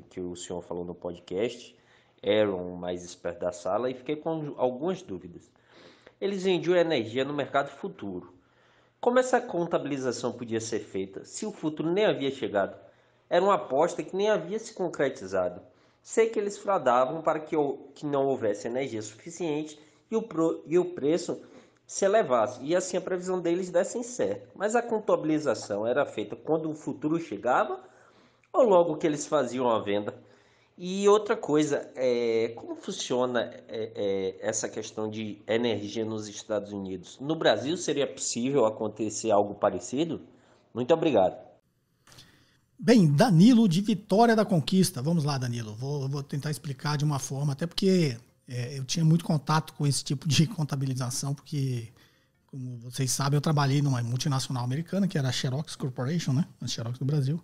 que 0.08 0.18
o 0.18 0.34
senhor 0.34 0.62
falou 0.62 0.82
no 0.82 0.94
podcast, 0.94 1.76
Aaron, 2.24 2.76
mais 2.76 3.04
esperto 3.04 3.40
da 3.40 3.52
sala, 3.52 3.90
e 3.90 3.94
fiquei 3.94 4.16
com 4.16 4.54
algumas 4.56 5.02
dúvidas. 5.02 5.52
Eles 6.18 6.44
vendiam 6.44 6.74
energia 6.74 7.22
no 7.22 7.34
mercado 7.34 7.68
futuro. 7.68 8.32
Como 8.98 9.18
essa 9.18 9.42
contabilização 9.42 10.32
podia 10.32 10.58
ser 10.58 10.80
feita 10.80 11.22
se 11.26 11.44
o 11.44 11.52
futuro 11.52 11.92
nem 11.92 12.06
havia 12.06 12.30
chegado? 12.30 12.80
Era 13.28 13.44
uma 13.44 13.56
aposta 13.56 14.02
que 14.02 14.16
nem 14.16 14.30
havia 14.30 14.58
se 14.58 14.72
concretizado. 14.72 15.60
Sei 16.00 16.30
que 16.30 16.38
eles 16.38 16.56
fraudavam 16.56 17.20
para 17.20 17.40
que, 17.40 17.54
que 17.94 18.06
não 18.06 18.26
houvesse 18.26 18.66
energia 18.66 19.02
suficiente 19.02 19.78
e 20.10 20.16
o, 20.16 20.22
pro, 20.22 20.62
e 20.66 20.78
o 20.78 20.84
preço 20.86 21.40
se 21.86 22.04
elevasse 22.04 22.62
e 22.62 22.76
assim 22.76 22.96
a 22.96 23.00
previsão 23.00 23.40
deles 23.40 23.70
desse 23.70 24.02
certo. 24.04 24.50
Mas 24.54 24.76
a 24.76 24.82
contabilização 24.82 25.86
era 25.86 26.04
feita 26.04 26.36
quando 26.36 26.70
o 26.70 26.74
futuro 26.74 27.18
chegava 27.18 27.80
ou 28.52 28.62
logo 28.62 28.96
que 28.96 29.06
eles 29.06 29.26
faziam 29.26 29.68
a 29.68 29.78
venda? 29.80 30.14
E 30.80 31.08
outra 31.08 31.36
coisa, 31.36 31.90
é, 31.96 32.52
como 32.54 32.76
funciona 32.76 33.40
é, 33.66 33.92
é, 33.96 34.36
essa 34.40 34.68
questão 34.68 35.10
de 35.10 35.42
energia 35.46 36.04
nos 36.04 36.28
Estados 36.28 36.72
Unidos? 36.72 37.18
No 37.20 37.34
Brasil 37.34 37.76
seria 37.76 38.06
possível 38.06 38.64
acontecer 38.64 39.32
algo 39.32 39.54
parecido? 39.54 40.20
Muito 40.72 40.94
obrigado. 40.94 41.36
Bem, 42.78 43.12
Danilo 43.12 43.68
de 43.68 43.80
Vitória 43.80 44.36
da 44.36 44.44
Conquista. 44.44 45.02
Vamos 45.02 45.24
lá, 45.24 45.36
Danilo. 45.36 45.74
Vou, 45.74 46.08
vou 46.08 46.22
tentar 46.22 46.52
explicar 46.52 46.96
de 46.96 47.04
uma 47.04 47.18
forma, 47.18 47.54
até 47.54 47.66
porque 47.66 48.16
é, 48.48 48.78
eu 48.78 48.84
tinha 48.84 49.04
muito 49.04 49.24
contato 49.24 49.74
com 49.74 49.86
esse 49.86 50.02
tipo 50.02 50.26
de 50.26 50.46
contabilização, 50.48 51.34
porque, 51.34 51.88
como 52.46 52.78
vocês 52.78 53.10
sabem, 53.10 53.36
eu 53.36 53.40
trabalhei 53.40 53.82
numa 53.82 54.02
multinacional 54.02 54.64
americana, 54.64 55.06
que 55.06 55.18
era 55.18 55.28
a 55.28 55.32
Xerox 55.32 55.76
Corporation, 55.76 56.32
né? 56.32 56.46
A 56.60 56.66
Xerox 56.66 56.98
do 56.98 57.04
Brasil. 57.04 57.42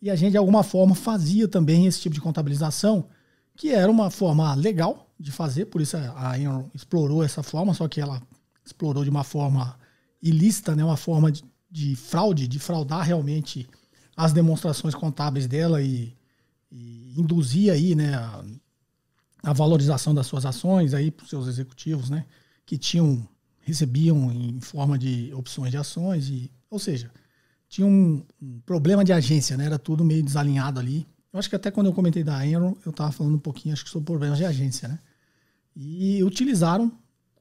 E 0.00 0.10
a 0.10 0.16
gente, 0.16 0.32
de 0.32 0.38
alguma 0.38 0.62
forma, 0.62 0.94
fazia 0.94 1.46
também 1.46 1.86
esse 1.86 2.00
tipo 2.00 2.14
de 2.14 2.20
contabilização, 2.20 3.08
que 3.54 3.70
era 3.70 3.90
uma 3.90 4.10
forma 4.10 4.54
legal 4.54 5.10
de 5.18 5.32
fazer, 5.32 5.66
por 5.66 5.80
isso 5.80 5.96
a 5.96 6.38
Enron 6.38 6.70
explorou 6.72 7.24
essa 7.24 7.42
forma, 7.42 7.74
só 7.74 7.88
que 7.88 8.00
ela 8.00 8.22
explorou 8.64 9.02
de 9.02 9.10
uma 9.10 9.24
forma 9.24 9.76
ilícita, 10.22 10.76
né? 10.76 10.84
uma 10.84 10.96
forma 10.96 11.32
de, 11.32 11.44
de 11.68 11.96
fraude, 11.96 12.46
de 12.46 12.58
fraudar 12.60 13.04
realmente 13.04 13.68
as 14.16 14.32
demonstrações 14.32 14.94
contábeis 14.94 15.48
dela 15.48 15.82
e, 15.82 16.16
e 16.70 17.14
induzir 17.18 17.72
aí, 17.72 17.94
né, 17.94 18.14
a 18.14 18.44
valorização 19.42 20.14
das 20.14 20.26
suas 20.26 20.44
ações 20.44 20.94
aí 20.94 21.10
para 21.10 21.24
os 21.24 21.30
seus 21.30 21.46
executivos, 21.46 22.10
né? 22.10 22.24
Que 22.66 22.76
tinham 22.76 23.26
recebiam 23.60 24.32
em 24.32 24.60
forma 24.60 24.98
de 24.98 25.30
opções 25.34 25.70
de 25.70 25.76
ações 25.76 26.28
e, 26.30 26.50
ou 26.70 26.78
seja, 26.78 27.10
tinha 27.68 27.86
um, 27.86 28.24
um 28.40 28.60
problema 28.60 29.04
de 29.04 29.12
agência, 29.12 29.56
né? 29.56 29.66
Era 29.66 29.78
tudo 29.78 30.04
meio 30.04 30.22
desalinhado 30.22 30.80
ali. 30.80 31.06
Eu 31.30 31.38
acho 31.38 31.50
que 31.50 31.56
até 31.56 31.70
quando 31.70 31.88
eu 31.88 31.92
comentei 31.92 32.24
da 32.24 32.46
Enron, 32.46 32.74
eu 32.84 32.90
estava 32.90 33.12
falando 33.12 33.34
um 33.34 33.40
pouquinho, 33.40 33.74
acho 33.74 33.84
que 33.84 33.90
sobre 33.90 34.06
problemas 34.06 34.38
de 34.38 34.46
agência, 34.46 34.88
né? 34.88 34.98
E 35.76 36.24
utilizaram 36.24 36.90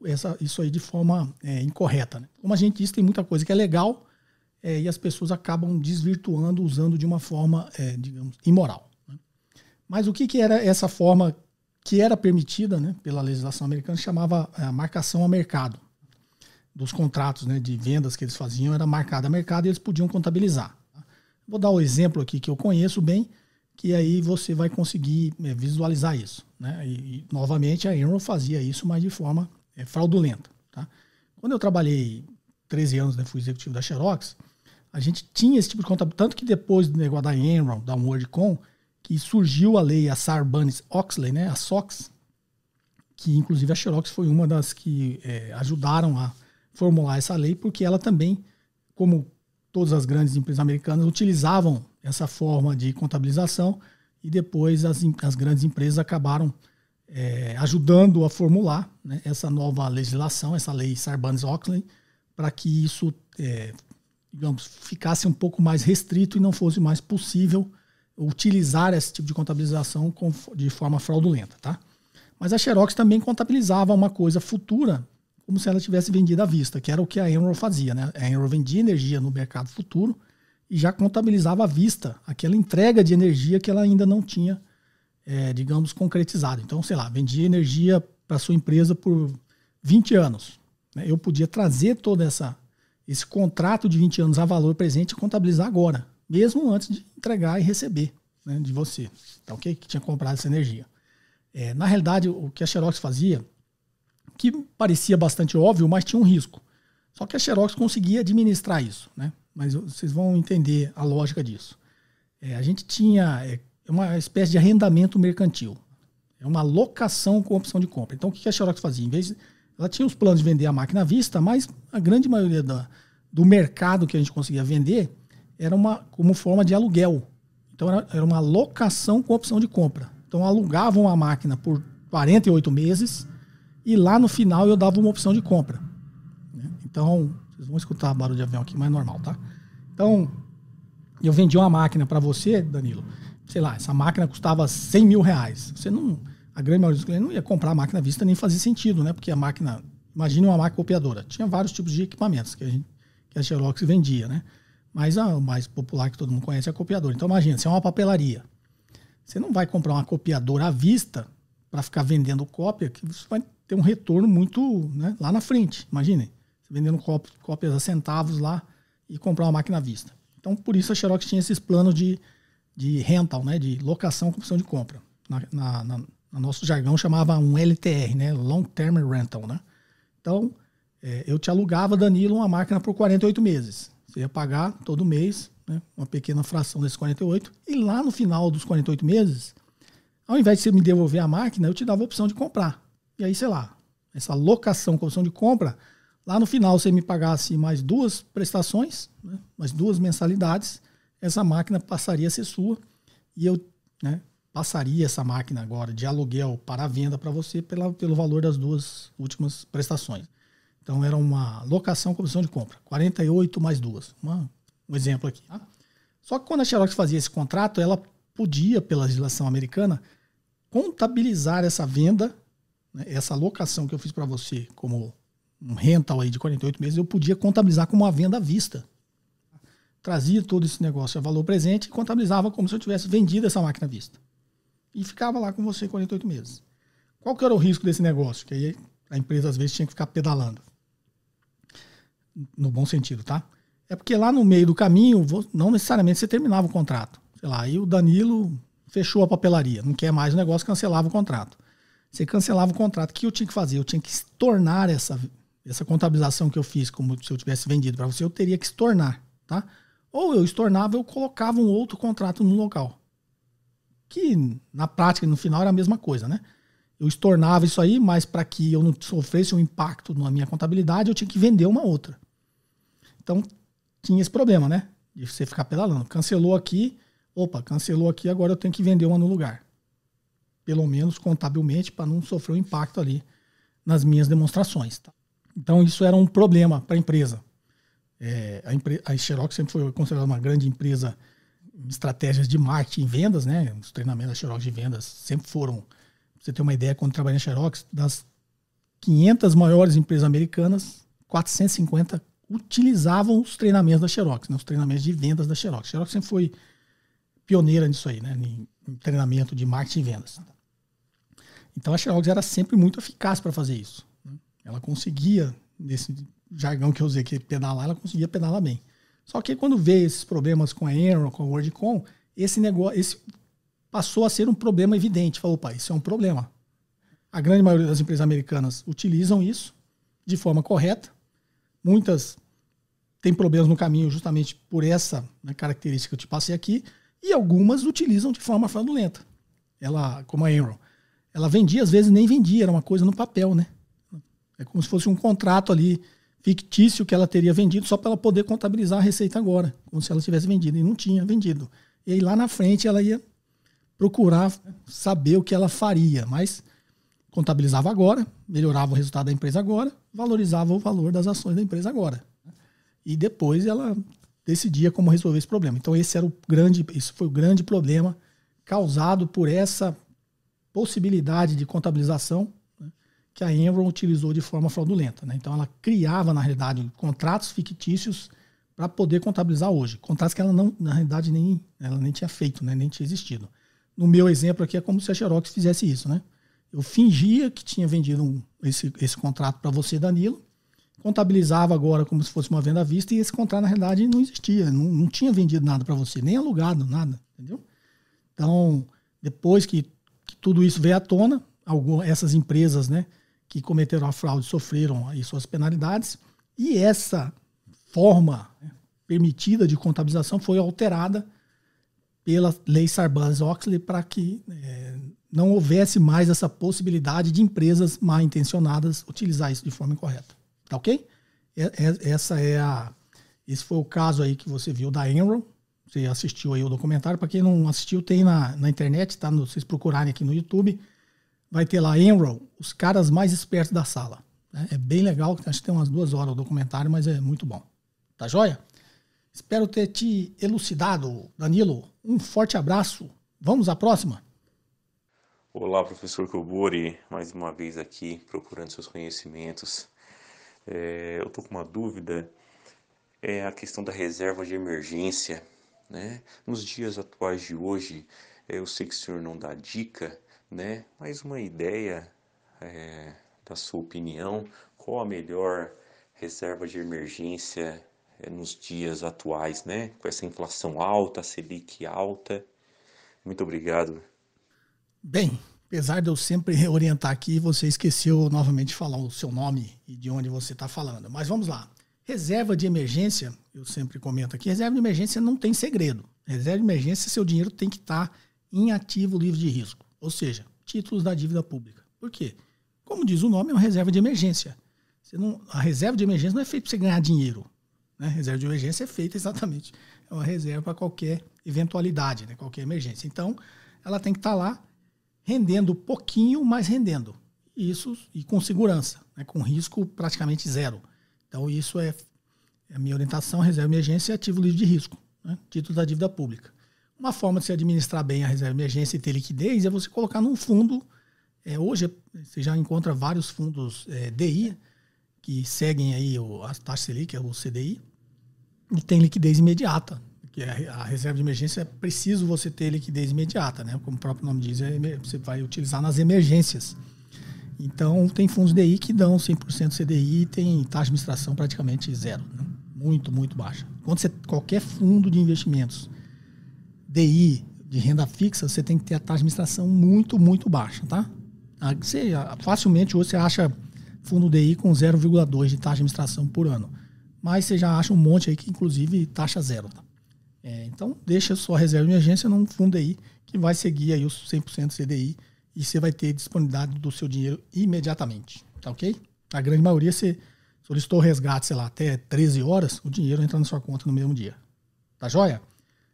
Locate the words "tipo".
35.69-35.83, 69.13-69.27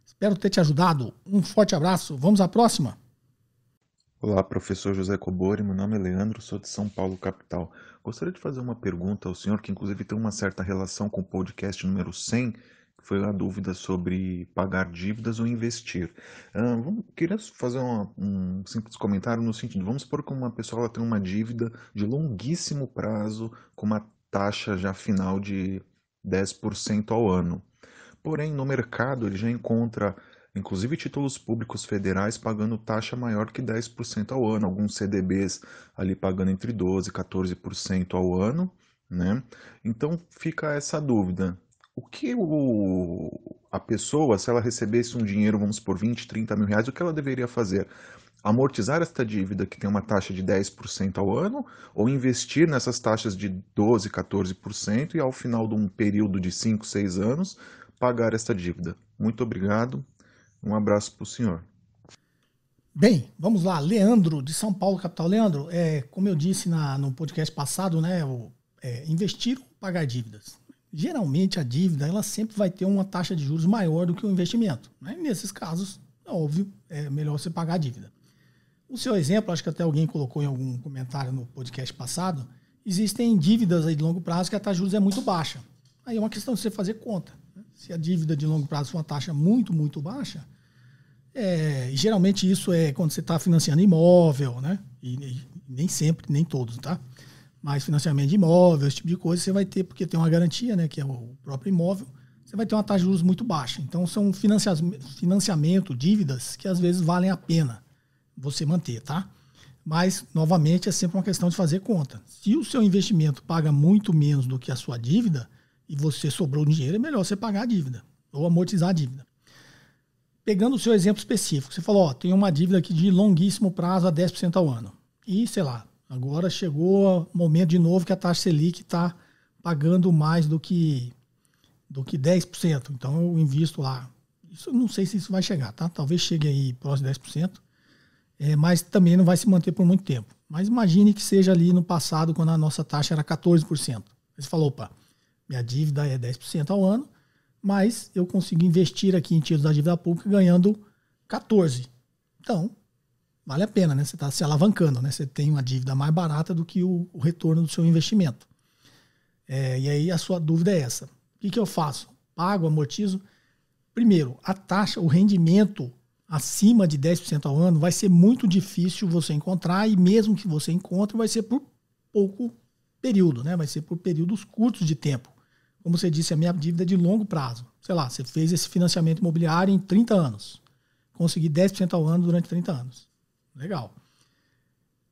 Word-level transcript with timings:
Espero 0.06 0.36
ter 0.36 0.52
te 0.52 0.60
ajudado. 0.60 1.16
Um 1.26 1.42
forte 1.42 1.74
abraço. 1.74 2.16
Vamos 2.16 2.40
à 2.40 2.48
próxima. 2.48 2.96
Olá, 4.22 4.44
professor 4.44 4.94
José 4.94 5.18
Cobori, 5.18 5.64
meu 5.64 5.74
nome 5.74 5.96
é 5.96 6.00
Leandro, 6.00 6.44
sou 6.44 6.60
de 6.60 6.70
São 6.70 6.88
Paulo, 6.88 7.18
capital. 7.18 7.72
Gostaria 8.04 8.32
de 8.32 8.40
fazer 8.40 8.60
uma 8.60 8.76
pergunta 8.76 9.28
ao 9.28 9.34
senhor, 9.34 9.60
que 9.64 9.72
inclusive 9.72 10.04
tem 10.04 10.16
uma 10.16 10.32
certa 10.32 10.62
relação 10.62 11.10
com 11.10 11.22
o 11.22 11.24
podcast 11.24 11.88
número 11.88 12.14
100, 12.14 12.52
que 12.52 12.60
foi 13.04 13.24
a 13.24 13.32
dúvida 13.32 13.74
sobre 13.74 14.46
pagar 14.56 14.90
dívidas 14.92 15.40
ou 15.40 15.46
investir. 15.46 16.14
Uh, 16.56 16.82
vamos, 16.82 17.06
queria 17.16 17.38
fazer 17.38 17.80
uma, 17.80 18.12
um 18.18 18.66
simples 18.66 18.96
comentário 18.96 19.44
no 19.44 19.54
sentido, 19.54 19.86
vamos 19.86 20.04
supor 20.04 20.24
que 20.24 20.34
uma 20.34 20.50
pessoa 20.50 20.90
tem 20.90 21.04
uma 21.04 21.20
dívida 21.20 21.72
de 21.94 22.06
longuíssimo 22.06 22.88
prazo, 22.88 23.52
com 23.76 23.86
uma 23.86 24.06
taxa 24.32 24.78
já 24.78 24.94
final 24.94 25.40
de 25.40 25.82
10% 26.26 27.12
ao 27.12 27.30
ano. 27.30 27.62
Porém, 28.24 28.52
no 28.54 28.66
mercado 28.66 29.28
ele 29.28 29.36
já 29.36 29.50
encontra 29.50 30.16
inclusive 30.56 30.96
títulos 30.96 31.38
públicos 31.38 31.84
federais 31.84 32.38
pagando 32.38 32.78
taxa 32.78 33.16
maior 33.16 33.52
que 33.52 33.62
10% 33.62 34.32
ao 34.32 34.48
ano, 34.48 34.66
alguns 34.66 34.96
CDBs 34.96 35.62
ali 35.96 36.16
pagando 36.16 36.52
entre 36.52 36.72
12% 36.72 37.08
e 37.08 37.12
14% 37.12 38.14
ao 38.14 38.40
ano, 38.40 38.72
né? 39.10 39.44
Então 39.84 40.18
fica 40.30 40.74
essa 40.74 41.00
dúvida. 41.02 41.58
O 41.96 42.02
que 42.02 42.34
o, 42.36 43.58
a 43.72 43.80
pessoa, 43.80 44.38
se 44.38 44.50
ela 44.50 44.60
recebesse 44.60 45.18
um 45.18 45.24
dinheiro, 45.24 45.60
vamos 45.60 45.80
por 45.80 45.98
20, 45.98 46.28
30 46.28 46.56
mil 46.56 46.66
reais, 46.66 46.88
o 46.88 46.92
que 46.92 47.02
ela 47.02 47.14
deveria 47.14 47.48
fazer? 47.48 47.88
Amortizar 48.44 49.02
esta 49.02 49.26
dívida 49.26 49.66
que 49.66 49.78
tem 49.78 49.90
uma 49.90 50.02
taxa 50.02 50.34
de 50.34 50.44
10% 50.44 51.18
ao 51.18 51.38
ano 51.38 51.66
ou 51.94 52.10
investir 52.10 52.68
nessas 52.68 53.00
taxas 53.00 53.38
de 53.38 53.50
12, 53.76 54.10
14% 54.10 55.16
e 55.16 55.20
ao 55.20 55.32
final 55.32 55.68
de 55.68 55.76
um 55.76 55.88
período 55.88 56.40
de 56.40 56.52
5, 56.52 56.86
6 56.86 57.20
anos 57.20 57.58
pagar 58.00 58.34
esta 58.34 58.54
dívida? 58.54 58.98
Muito 59.18 59.44
obrigado 59.44 60.04
um 60.64 60.74
abraço 60.74 61.12
para 61.14 61.24
o 61.24 61.28
senhor. 61.28 61.64
Bem, 62.96 63.28
vamos 63.38 63.64
lá. 63.64 63.80
Leandro, 63.80 64.42
de 64.42 64.54
São 64.54 64.74
Paulo, 64.74 64.98
capital. 64.98 65.28
Leandro, 65.28 65.68
é, 65.70 66.04
como 66.04 66.30
eu 66.30 66.36
disse 66.36 66.70
na, 66.70 66.98
no 66.98 67.12
podcast 67.12 67.54
passado, 67.54 68.00
né, 68.00 68.24
o, 68.24 68.52
é, 68.82 69.06
investir 69.08 69.58
ou 69.60 69.66
pagar 69.80 70.06
dívidas. 70.06 70.58
Geralmente 70.94 71.60
a 71.60 71.64
dívida 71.64 72.08
ela 72.08 72.22
sempre 72.22 72.56
vai 72.56 72.70
ter 72.70 72.86
uma 72.86 73.04
taxa 73.04 73.36
de 73.36 73.44
juros 73.44 73.66
maior 73.66 74.06
do 74.06 74.14
que 74.14 74.26
o 74.26 74.30
investimento. 74.30 74.92
Né? 75.02 75.18
Nesses 75.20 75.52
casos, 75.52 76.00
é 76.24 76.32
óbvio, 76.32 76.72
é 76.88 77.10
melhor 77.10 77.40
você 77.40 77.50
pagar 77.50 77.74
a 77.74 77.78
dívida. 77.78 78.14
O 78.88 78.96
seu 78.96 79.16
exemplo, 79.16 79.52
acho 79.52 79.64
que 79.64 79.70
até 79.70 79.82
alguém 79.82 80.06
colocou 80.06 80.44
em 80.44 80.46
algum 80.46 80.78
comentário 80.78 81.32
no 81.32 81.48
podcast 81.48 81.92
passado, 81.96 82.48
existem 82.86 83.36
dívidas 83.36 83.88
aí 83.88 83.96
de 83.96 84.04
longo 84.04 84.22
prazo 84.22 84.52
que 84.52 84.56
a 84.56 84.60
taxa 84.60 84.76
de 84.76 84.78
juros 84.80 84.94
é 84.94 85.00
muito 85.00 85.20
baixa. 85.22 85.60
Aí 86.06 86.18
é 86.18 86.20
uma 86.20 86.30
questão 86.30 86.54
de 86.54 86.60
você 86.60 86.70
fazer 86.70 86.96
conta. 86.96 87.34
Né? 87.56 87.64
Se 87.74 87.92
a 87.92 87.98
dívida 87.98 88.38
de 88.38 88.46
longo 88.46 88.68
prazo 88.68 88.92
for 88.92 88.98
uma 89.00 89.04
taxa 89.04 89.34
muito, 89.34 89.74
muito 89.74 90.00
baixa, 90.00 90.46
é, 91.34 91.90
geralmente 91.94 92.50
isso 92.50 92.72
é 92.72 92.92
quando 92.92 93.10
você 93.10 93.22
está 93.22 93.40
financiando 93.40 93.82
imóvel, 93.82 94.62
né? 94.62 94.78
E, 95.02 95.16
e, 95.16 95.42
nem 95.68 95.88
sempre, 95.88 96.32
nem 96.32 96.46
todos, 96.46 96.78
tá? 96.78 97.00
Mas 97.64 97.86
financiamento 97.86 98.28
de 98.28 98.36
imóvel, 98.36 98.88
esse 98.88 98.98
tipo 98.98 99.08
de 99.08 99.16
coisa, 99.16 99.42
você 99.42 99.54
vai 99.54 99.66
ter, 99.66 99.86
porque 99.86 100.06
tem 100.06 100.20
uma 100.20 100.30
garantia, 100.30 100.76
né? 100.76 100.90
Que 100.90 101.00
é 101.00 101.06
o 101.06 101.38
próprio 101.42 101.70
imóvel, 101.70 102.06
você 102.44 102.58
vai 102.58 102.66
ter 102.66 102.76
uma 102.76 102.84
taxa 102.84 103.00
de 103.00 103.06
juros 103.06 103.22
muito 103.22 103.42
baixa. 103.44 103.82
Então 103.82 104.06
são 104.06 104.34
financiamento, 104.34 105.96
dívidas 105.96 106.58
que 106.58 106.68
às 106.68 106.78
vezes 106.78 107.02
valem 107.02 107.32
a 107.32 107.38
pena 107.38 107.82
você 108.36 108.66
manter, 108.66 109.02
tá? 109.02 109.30
Mas, 109.86 110.26
novamente, 110.34 110.90
é 110.90 110.92
sempre 110.92 111.18
uma 111.18 111.24
questão 111.24 111.48
de 111.48 111.56
fazer 111.56 111.80
conta. 111.80 112.22
Se 112.26 112.56
o 112.56 112.66
seu 112.66 112.84
investimento 112.84 113.42
paga 113.44 113.72
muito 113.72 114.14
menos 114.14 114.46
do 114.46 114.60
que 114.60 114.72
a 114.72 114.76
sua 114.76 114.98
dívida 114.98 115.50
e 115.88 115.96
você 115.96 116.30
sobrou 116.30 116.66
dinheiro, 116.66 116.98
é 116.98 117.00
melhor 117.00 117.24
você 117.24 117.36
pagar 117.36 117.62
a 117.62 117.66
dívida 117.66 118.04
ou 118.32 118.46
amortizar 118.46 118.90
a 118.90 118.94
dívida. 118.94 119.26
pegando 120.46 120.76
o 120.76 120.80
seu 120.80 120.94
exemplo 120.94 121.20
específico, 121.20 121.74
você 121.74 121.82
falou, 121.82 122.04
ó, 122.04 122.14
tem 122.14 122.34
uma 122.34 122.52
dívida 122.52 122.78
aqui 122.78 122.94
de 122.94 123.10
longuíssimo 123.10 123.72
prazo 123.72 124.08
a 124.08 124.12
10% 124.12 124.56
ao 124.56 124.70
ano. 124.70 124.92
E, 125.26 125.48
sei 125.48 125.64
lá, 125.64 125.86
agora 126.14 126.50
chegou 126.50 127.24
o 127.34 127.38
momento 127.38 127.70
de 127.70 127.80
novo 127.80 128.06
que 128.06 128.14
a 128.14 128.16
taxa 128.16 128.44
Selic 128.44 128.82
está 128.82 129.16
pagando 129.62 130.12
mais 130.12 130.46
do 130.46 130.60
que, 130.60 131.12
do 131.90 132.04
que 132.04 132.18
10%. 132.18 132.92
Então 132.92 133.16
eu 133.16 133.40
invisto 133.40 133.82
lá. 133.82 134.10
Isso 134.52 134.72
não 134.72 134.88
sei 134.88 135.06
se 135.06 135.18
isso 135.18 135.32
vai 135.32 135.42
chegar, 135.42 135.72
tá? 135.72 135.90
Talvez 135.90 136.22
chegue 136.22 136.48
aí 136.48 136.74
próximo 136.74 137.12
de 137.12 137.20
10%, 137.20 137.52
é, 138.38 138.56
mas 138.56 138.82
também 138.82 139.18
não 139.18 139.26
vai 139.26 139.36
se 139.36 139.50
manter 139.50 139.72
por 139.72 139.86
muito 139.86 140.04
tempo. 140.04 140.36
Mas 140.48 140.68
imagine 140.68 141.14
que 141.14 141.22
seja 141.22 141.52
ali 141.52 141.74
no 141.74 141.84
passado, 141.84 142.34
quando 142.34 142.50
a 142.50 142.58
nossa 142.58 142.84
taxa 142.84 143.16
era 143.16 143.24
14%. 143.24 144.04
Você 144.38 144.48
falou, 144.48 144.68
opa, 144.68 144.92
minha 145.50 145.64
dívida 145.64 146.06
é 146.06 146.18
10% 146.18 146.70
ao 146.70 146.84
ano, 146.84 147.10
mas 147.62 148.12
eu 148.14 148.28
consigo 148.28 148.64
investir 148.64 149.16
aqui 149.16 149.34
em 149.34 149.40
títulos 149.40 149.64
da 149.64 149.74
dívida 149.74 149.98
pública 149.98 150.30
ganhando 150.30 150.80
14%. 151.28 151.88
Então, 152.40 152.70
vale 153.46 153.64
a 153.64 153.68
pena, 153.68 153.94
né? 153.94 154.04
Você 154.04 154.16
está 154.16 154.30
se 154.32 154.44
alavancando, 154.44 155.02
né? 155.02 155.12
Você 155.12 155.26
tem 155.26 155.50
uma 155.50 155.64
dívida 155.64 155.96
mais 155.96 156.14
barata 156.14 156.54
do 156.54 156.66
que 156.66 156.84
o, 156.84 157.08
o 157.12 157.20
retorno 157.20 157.62
do 157.62 157.68
seu 157.68 157.86
investimento. 157.86 158.48
É, 159.48 159.80
e 159.80 159.90
aí 159.90 160.12
a 160.12 160.18
sua 160.18 160.40
dúvida 160.40 160.72
é 160.72 160.80
essa. 160.80 161.06
O 161.06 161.10
que, 161.40 161.50
que 161.50 161.60
eu 161.60 161.66
faço? 161.66 162.10
Pago, 162.36 162.68
amortizo? 162.68 163.22
Primeiro, 163.94 164.38
a 164.44 164.54
taxa, 164.54 165.00
o 165.00 165.08
rendimento 165.08 165.92
acima 166.28 166.88
de 166.88 166.98
10% 166.98 167.46
ao 167.46 167.58
ano 167.58 167.80
vai 167.80 167.92
ser 167.92 168.10
muito 168.10 168.48
difícil 168.48 169.08
você 169.08 169.34
encontrar 169.34 169.88
e 169.88 169.96
mesmo 169.96 170.36
que 170.36 170.48
você 170.48 170.72
encontre 170.72 171.16
vai 171.16 171.28
ser 171.28 171.44
por 171.44 171.62
pouco 172.12 172.52
período, 173.02 173.44
né? 173.44 173.56
Vai 173.56 173.68
ser 173.68 173.82
por 173.82 173.98
períodos 173.98 174.44
curtos 174.44 174.88
de 174.88 174.96
tempo. 174.96 175.30
Como 175.84 175.98
você 175.98 176.10
disse, 176.10 176.34
a 176.34 176.38
minha 176.38 176.54
dívida 176.54 176.84
é 176.84 176.86
de 176.86 176.96
longo 176.96 177.26
prazo. 177.26 177.66
Sei 177.82 177.94
lá, 177.94 178.10
você 178.10 178.24
fez 178.24 178.54
esse 178.54 178.70
financiamento 178.70 179.20
imobiliário 179.20 179.74
em 179.74 179.78
30 179.78 180.16
anos. 180.16 180.62
Consegui 181.12 181.50
10% 181.50 181.94
ao 181.94 182.08
ano 182.08 182.26
durante 182.26 182.48
30 182.48 182.72
anos. 182.72 183.13
Legal. 183.56 183.94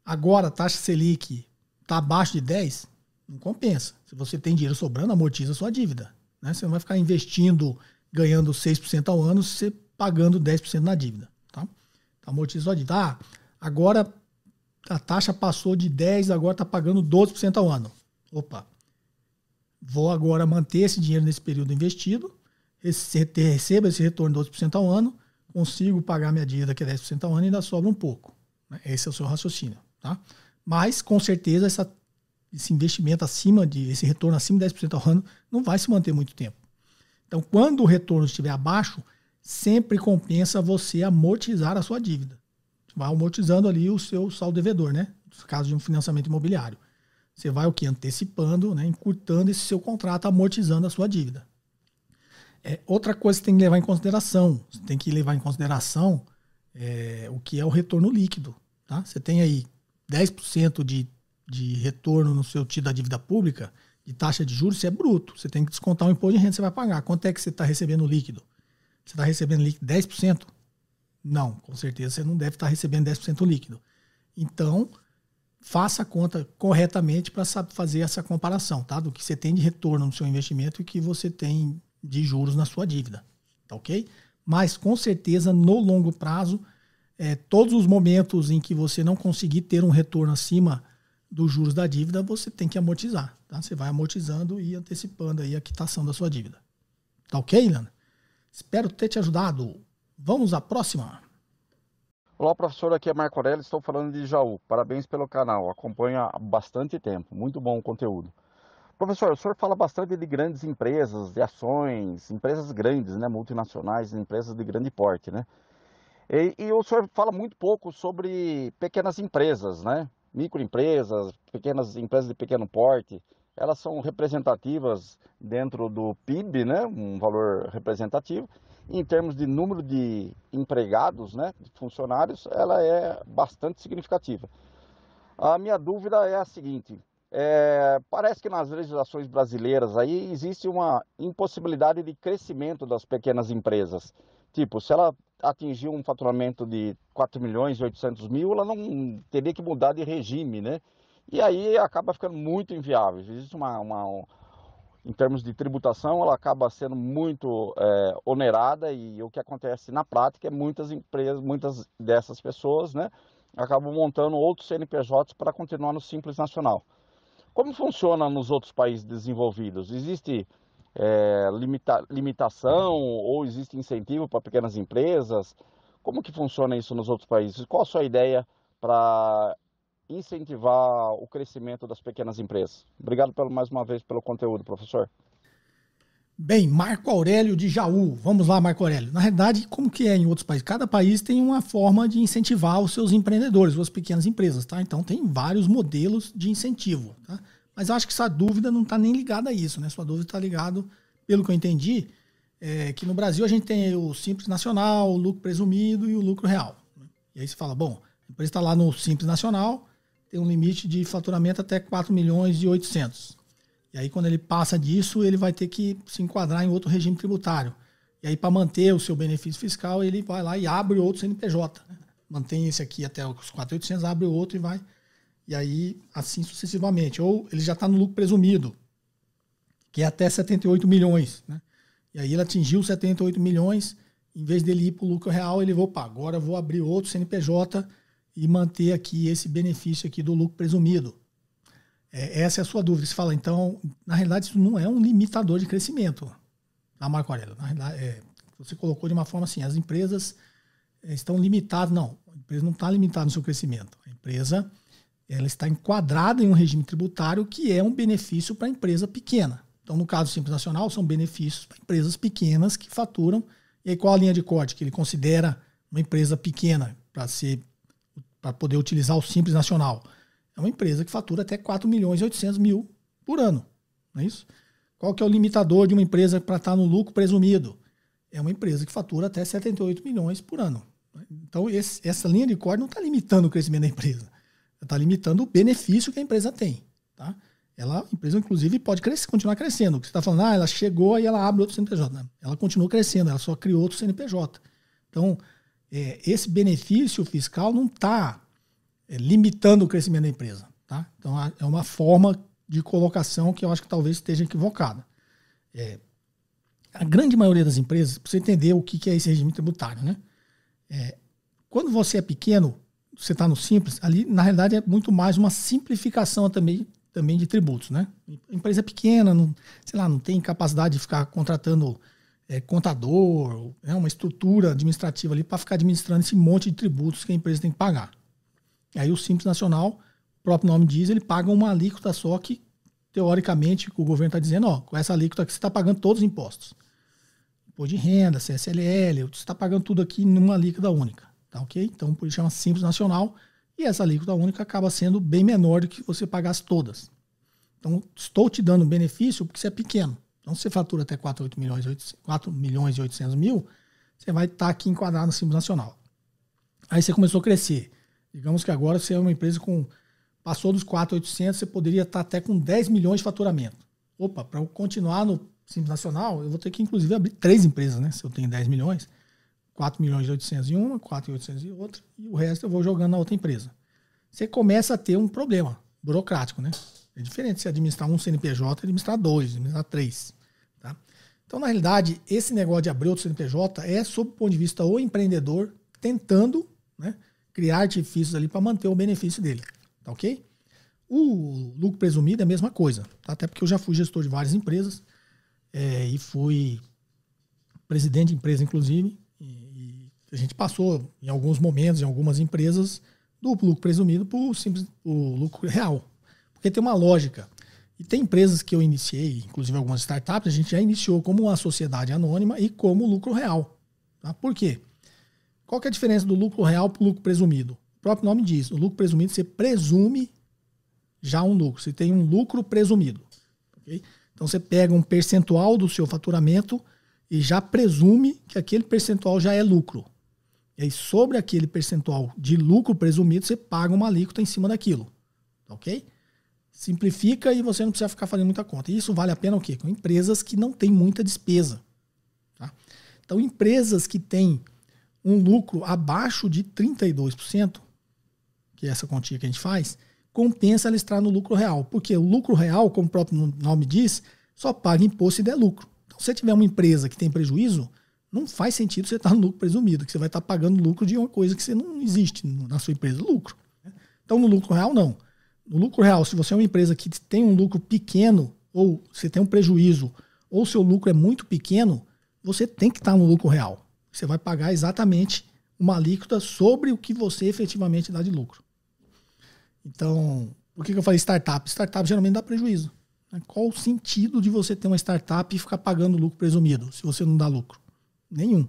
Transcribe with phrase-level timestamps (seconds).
[0.06, 1.46] Agora a taxa Selic
[1.82, 2.88] está abaixo de 10,
[3.28, 3.94] não compensa.
[4.06, 6.14] Se você tem dinheiro sobrando, amortiza sua dívida.
[6.42, 6.54] Né?
[6.54, 7.78] Você não vai ficar investindo,
[8.12, 11.30] ganhando 6% ao ano, você pagando 10% na dívida.
[11.52, 11.68] Tá?
[12.20, 12.96] Então, amortiza sua dívida.
[12.96, 13.20] Ah,
[13.60, 14.12] agora
[14.90, 17.92] a taxa passou de 10, agora está pagando 12% ao ano.
[18.32, 18.66] Opa,
[19.82, 22.34] vou agora manter esse dinheiro nesse período investido,
[22.82, 25.16] receba esse retorno de 12% ao ano,
[25.52, 28.36] consigo pagar minha dívida que é 10% ao ano e ainda sobra um pouco.
[28.70, 28.80] Né?
[28.86, 29.78] Esse é o seu raciocínio.
[30.00, 30.20] Tá?
[30.66, 31.92] Mas, com certeza, essa,
[32.54, 36.14] esse investimento acima de, esse retorno acima de 10% ao ano não vai se manter
[36.14, 36.58] muito tempo.
[37.28, 39.02] Então, quando o retorno estiver abaixo,
[39.42, 42.38] sempre compensa você amortizar a sua dívida.
[42.96, 45.08] Vai amortizando ali o seu saldo devedor, né?
[45.26, 46.78] No caso de um financiamento imobiliário.
[47.34, 47.86] Você vai o que?
[47.86, 48.86] Antecipando, né?
[48.86, 51.48] encurtando esse seu contrato, amortizando a sua dívida.
[52.64, 56.26] É, outra coisa que tem que levar em consideração, você tem que levar em consideração
[56.76, 58.56] é, o que é o retorno líquido.
[58.86, 59.04] Tá?
[59.04, 59.66] Você tem aí
[60.12, 61.08] 10% de,
[61.50, 63.74] de retorno no seu título da dívida pública,
[64.06, 65.38] de taxa de juros, isso é bruto.
[65.38, 67.02] Você tem que descontar o imposto de renda que você vai pagar.
[67.02, 68.42] Quanto é que você está recebendo líquido?
[69.06, 70.42] Você está recebendo líquido 10%?
[71.24, 73.82] Não, com certeza você não deve estar tá recebendo 10% líquido.
[74.36, 74.90] Então,
[75.60, 79.00] faça a conta corretamente para fazer essa comparação, tá?
[79.00, 82.56] Do que você tem de retorno no seu investimento e que você tem de juros
[82.56, 83.24] na sua dívida,
[83.68, 84.08] tá ok?
[84.46, 86.60] Mas com certeza no longo prazo,
[87.18, 90.84] é, todos os momentos em que você não conseguir ter um retorno acima
[91.30, 93.62] dos juros da dívida, você tem que amortizar, tá?
[93.62, 96.58] Você vai amortizando e antecipando aí a quitação da sua dívida,
[97.30, 97.92] tá ok, Lana?
[98.52, 99.80] Espero ter te ajudado.
[100.18, 101.22] Vamos à próxima.
[102.38, 102.92] Olá, professor.
[102.92, 104.60] Aqui é Marco Aurélio, estou falando de Jaú.
[104.68, 107.36] Parabéns pelo canal, acompanho há bastante tempo.
[107.36, 108.34] Muito bom o conteúdo.
[109.02, 114.54] Professor, o senhor fala bastante de grandes empresas, de ações, empresas grandes, né, multinacionais, empresas
[114.54, 115.44] de grande porte, né?
[116.30, 120.08] E, e o senhor fala muito pouco sobre pequenas empresas, né?
[120.32, 123.20] Microempresas, pequenas empresas de pequeno porte.
[123.58, 126.86] Elas são representativas dentro do PIB, né?
[126.86, 128.48] Um valor representativo
[128.88, 134.48] em termos de número de empregados, né, de funcionários, ela é bastante significativa.
[135.36, 141.04] A minha dúvida é a seguinte: é, parece que nas legislações brasileiras aí existe uma
[141.18, 144.14] impossibilidade de crescimento das pequenas empresas.
[144.52, 149.54] Tipo, se ela atingir um faturamento de 4 milhões e 800 mil, ela não teria
[149.54, 150.82] que mudar de regime, né?
[151.32, 153.22] E aí acaba ficando muito inviável.
[153.22, 154.26] Existe uma, uma
[155.06, 160.04] em termos de tributação, ela acaba sendo muito é, onerada e o que acontece na
[160.04, 163.10] prática é muitas empresas, muitas dessas pessoas, né,
[163.56, 166.86] acabam montando outros CNPJs para continuar no Simples Nacional.
[167.54, 169.92] Como funciona nos outros países desenvolvidos?
[169.92, 170.48] Existe
[170.96, 175.56] é, limita, limitação ou existe incentivo para pequenas empresas?
[176.02, 177.66] Como que funciona isso nos outros países?
[177.66, 178.48] Qual a sua ideia
[178.80, 179.56] para
[180.18, 182.86] incentivar o crescimento das pequenas empresas.
[183.00, 185.10] Obrigado pelo, mais uma vez pelo conteúdo, professor.
[186.44, 188.16] Bem, Marco Aurélio de Jaú.
[188.16, 189.14] Vamos lá, Marco Aurélio.
[189.14, 190.64] Na realidade, como que é em outros países?
[190.64, 194.82] Cada país tem uma forma de incentivar os seus empreendedores, as pequenas empresas, tá?
[194.82, 197.40] Então tem vários modelos de incentivo, tá?
[197.76, 199.88] Mas eu acho que sua dúvida não está nem ligada a isso, né?
[199.88, 200.84] Sua dúvida está ligada,
[201.28, 202.08] pelo que eu entendi,
[202.60, 206.22] é que no Brasil a gente tem o Simples Nacional, o lucro presumido e o
[206.22, 206.76] lucro real.
[206.98, 207.06] Né?
[207.36, 209.88] E aí você fala, bom, a empresa está lá no Simples Nacional,
[210.28, 213.38] tem um limite de faturamento até 4 milhões e 800.
[213.94, 217.16] E aí, quando ele passa disso, ele vai ter que se enquadrar em outro regime
[217.16, 217.76] tributário.
[218.24, 221.82] E aí, para manter o seu benefício fiscal, ele vai lá e abre outro CNPJ.
[221.90, 221.98] Né?
[222.30, 224.80] Mantém esse aqui até os 4.800, abre outro e vai.
[225.48, 227.22] E aí, assim sucessivamente.
[227.22, 228.76] Ou ele já está no lucro presumido,
[229.92, 231.44] que é até 78 milhões.
[231.48, 231.62] Né?
[232.14, 233.98] E aí ele atingiu 78 milhões
[234.36, 237.86] em vez dele ir para o lucro real, ele, opa, agora vou abrir outro CNPJ
[238.36, 241.16] e manter aqui esse benefício aqui do lucro presumido.
[242.12, 243.06] É, essa é a sua dúvida.
[243.06, 246.30] Você fala, então, na realidade, isso não é um limitador de crescimento,
[247.00, 247.56] tá, Marco Aurélio?
[247.56, 248.22] Na realidade, é,
[248.58, 250.36] você colocou de uma forma assim, as empresas
[251.04, 251.94] é, estão limitadas.
[251.94, 253.98] Não, a empresa não está limitada no seu crescimento.
[254.06, 254.70] A empresa
[255.28, 259.64] ela está enquadrada em um regime tributário que é um benefício para a empresa pequena.
[259.82, 263.44] Então, no caso do Simples Nacional, são benefícios para empresas pequenas que faturam.
[263.84, 265.58] E aí, qual a linha de corte que ele considera
[265.90, 267.64] uma empresa pequena para ser
[268.42, 270.04] para poder utilizar o Simples Nacional?
[270.56, 272.90] É uma empresa que fatura até 4 milhões e 800 mil
[273.26, 273.66] por ano.
[274.14, 274.46] Não é isso?
[274.98, 277.80] Qual que é o limitador de uma empresa para estar no lucro presumido?
[278.32, 280.86] É uma empresa que fatura até 78 milhões por ano.
[281.30, 284.32] Então, esse, essa linha de corte não está limitando o crescimento da empresa.
[284.82, 286.84] Está limitando o benefício que a empresa tem.
[287.16, 287.36] Tá?
[287.76, 289.98] Ela, a empresa, inclusive, pode crescer, continuar crescendo.
[289.98, 292.14] O que você está falando, ah, ela chegou e ela abre outro CNPJ.
[292.14, 294.62] Não, ela continua crescendo, ela só criou outro CNPJ.
[295.10, 295.38] Então,
[295.92, 298.42] é, esse benefício fiscal não está
[299.18, 300.68] limitando o crescimento da empresa.
[300.88, 301.10] Tá?
[301.18, 305.06] Então, é uma forma de colocação que eu acho que talvez esteja equivocada.
[305.74, 306.00] É,
[306.94, 310.18] a grande maioria das empresas, para você entender o que é esse regime tributário, né?
[310.90, 311.18] É,
[311.70, 312.78] quando você é pequeno,
[313.18, 317.48] você está no simples, ali na realidade é muito mais uma simplificação também, também de
[317.48, 318.08] tributos, né?
[318.50, 322.00] Empresa é pequena, não, sei lá, não tem capacidade de ficar contratando
[322.48, 327.32] é, contador, é uma estrutura administrativa ali para ficar administrando esse monte de tributos que
[327.32, 328.12] a empresa tem que pagar.
[328.96, 330.00] Aí o Simples Nacional,
[330.40, 332.62] o próprio nome diz, ele paga uma alíquota só que,
[333.12, 336.26] teoricamente, o governo está dizendo, ó, com essa alíquota aqui você está pagando todos os
[336.26, 336.74] impostos.
[337.68, 341.26] Imposto de renda, CSLL, você está pagando tudo aqui numa alíquota única.
[341.50, 341.84] Tá ok?
[341.84, 343.36] Então, por isso chama Simples Nacional.
[343.78, 347.10] E essa alíquota única acaba sendo bem menor do que você pagasse todas.
[347.80, 350.18] Então, estou te dando benefício porque você é pequeno.
[350.40, 353.66] Então, se você fatura até 4, 8 milhões, 8, 4 milhões e 800 mil,
[354.18, 355.98] você vai estar tá aqui enquadrado no Simples Nacional.
[356.90, 357.92] Aí você começou a crescer.
[358.34, 359.86] Digamos que agora você é uma empresa com.
[360.44, 363.78] Passou dos 4,800, você poderia estar até com 10 milhões de faturamento.
[364.18, 368.00] Opa, para eu continuar no Simples Nacional, eu vou ter que, inclusive, abrir três empresas,
[368.00, 368.12] né?
[368.12, 369.08] Se eu tenho 10 milhões,
[369.74, 372.70] 4 milhões e 800 em uma, 4 e 800 em outra, e o resto eu
[372.70, 373.72] vou jogando na outra empresa.
[374.32, 376.72] Você começa a ter um problema burocrático, né?
[377.16, 380.34] É diferente se administrar um CNPJ administrar dois, administrar três.
[380.80, 380.96] Tá?
[381.46, 384.86] Então, na realidade, esse negócio de abrir outro CNPJ é, sob o ponto de vista
[384.86, 386.68] o empreendedor tentando
[386.98, 387.16] né,
[387.54, 389.62] criar artifícios ali para manter o benefício dele.
[390.04, 390.44] Tá ok?
[391.08, 393.34] O lucro presumido é a mesma coisa, tá?
[393.34, 395.04] até porque eu já fui gestor de várias empresas
[395.74, 396.80] é, e fui
[397.88, 403.02] presidente de empresa, inclusive, e, e, a gente passou em alguns momentos, em algumas empresas,
[403.42, 406.10] do lucro presumido para o simples o lucro real.
[406.54, 407.50] Porque tem uma lógica.
[408.00, 411.56] E tem empresas que eu iniciei, inclusive algumas startups, a gente já iniciou como uma
[411.58, 413.78] sociedade anônima e como lucro real.
[414.22, 414.34] Tá?
[414.34, 414.80] Por quê?
[415.72, 417.78] Qual que é a diferença do lucro real para o lucro presumido?
[417.96, 420.30] O próprio nome diz, o lucro presumido você presume
[421.22, 423.22] já um lucro, você tem um lucro presumido.
[423.78, 424.02] Okay?
[424.34, 426.84] Então você pega um percentual do seu faturamento
[427.30, 430.04] e já presume que aquele percentual já é lucro.
[430.78, 435.10] E aí sobre aquele percentual de lucro presumido, você paga uma alíquota em cima daquilo.
[435.70, 436.06] Ok?
[436.70, 438.92] Simplifica e você não precisa ficar fazendo muita conta.
[438.92, 439.78] E isso vale a pena o quê?
[439.78, 441.82] Com empresas que não têm muita despesa.
[442.58, 442.74] Tá?
[443.24, 444.60] Então, empresas que têm
[445.24, 447.80] um lucro abaixo de 32%,
[448.76, 449.98] que é essa quantia que a gente faz,
[450.34, 451.84] compensa ela estar no lucro real.
[451.86, 454.24] Porque o lucro real, como o próprio nome diz,
[454.56, 455.88] só paga imposto se der lucro.
[456.06, 457.90] Então, se você tiver uma empresa que tem prejuízo,
[458.32, 461.18] não faz sentido você estar no lucro presumido, que você vai estar pagando lucro de
[461.18, 463.56] uma coisa que você não existe na sua empresa, lucro.
[463.84, 463.92] Né?
[464.26, 465.18] Então, no lucro real, não.
[465.68, 469.30] No lucro real, se você é uma empresa que tem um lucro pequeno, ou você
[469.30, 470.14] tem um prejuízo,
[470.50, 472.06] ou seu lucro é muito pequeno,
[472.44, 473.86] você tem que estar no lucro real.
[474.12, 475.46] Você vai pagar exatamente
[475.80, 478.64] uma alíquota sobre o que você efetivamente dá de lucro.
[479.86, 481.68] Então, por que, eu falei startup?
[481.70, 482.92] Startup geralmente dá prejuízo.
[483.32, 483.42] Né?
[483.48, 487.26] Qual o sentido de você ter uma startup e ficar pagando lucro presumido, se você
[487.26, 487.80] não dá lucro?
[488.30, 488.68] Nenhum.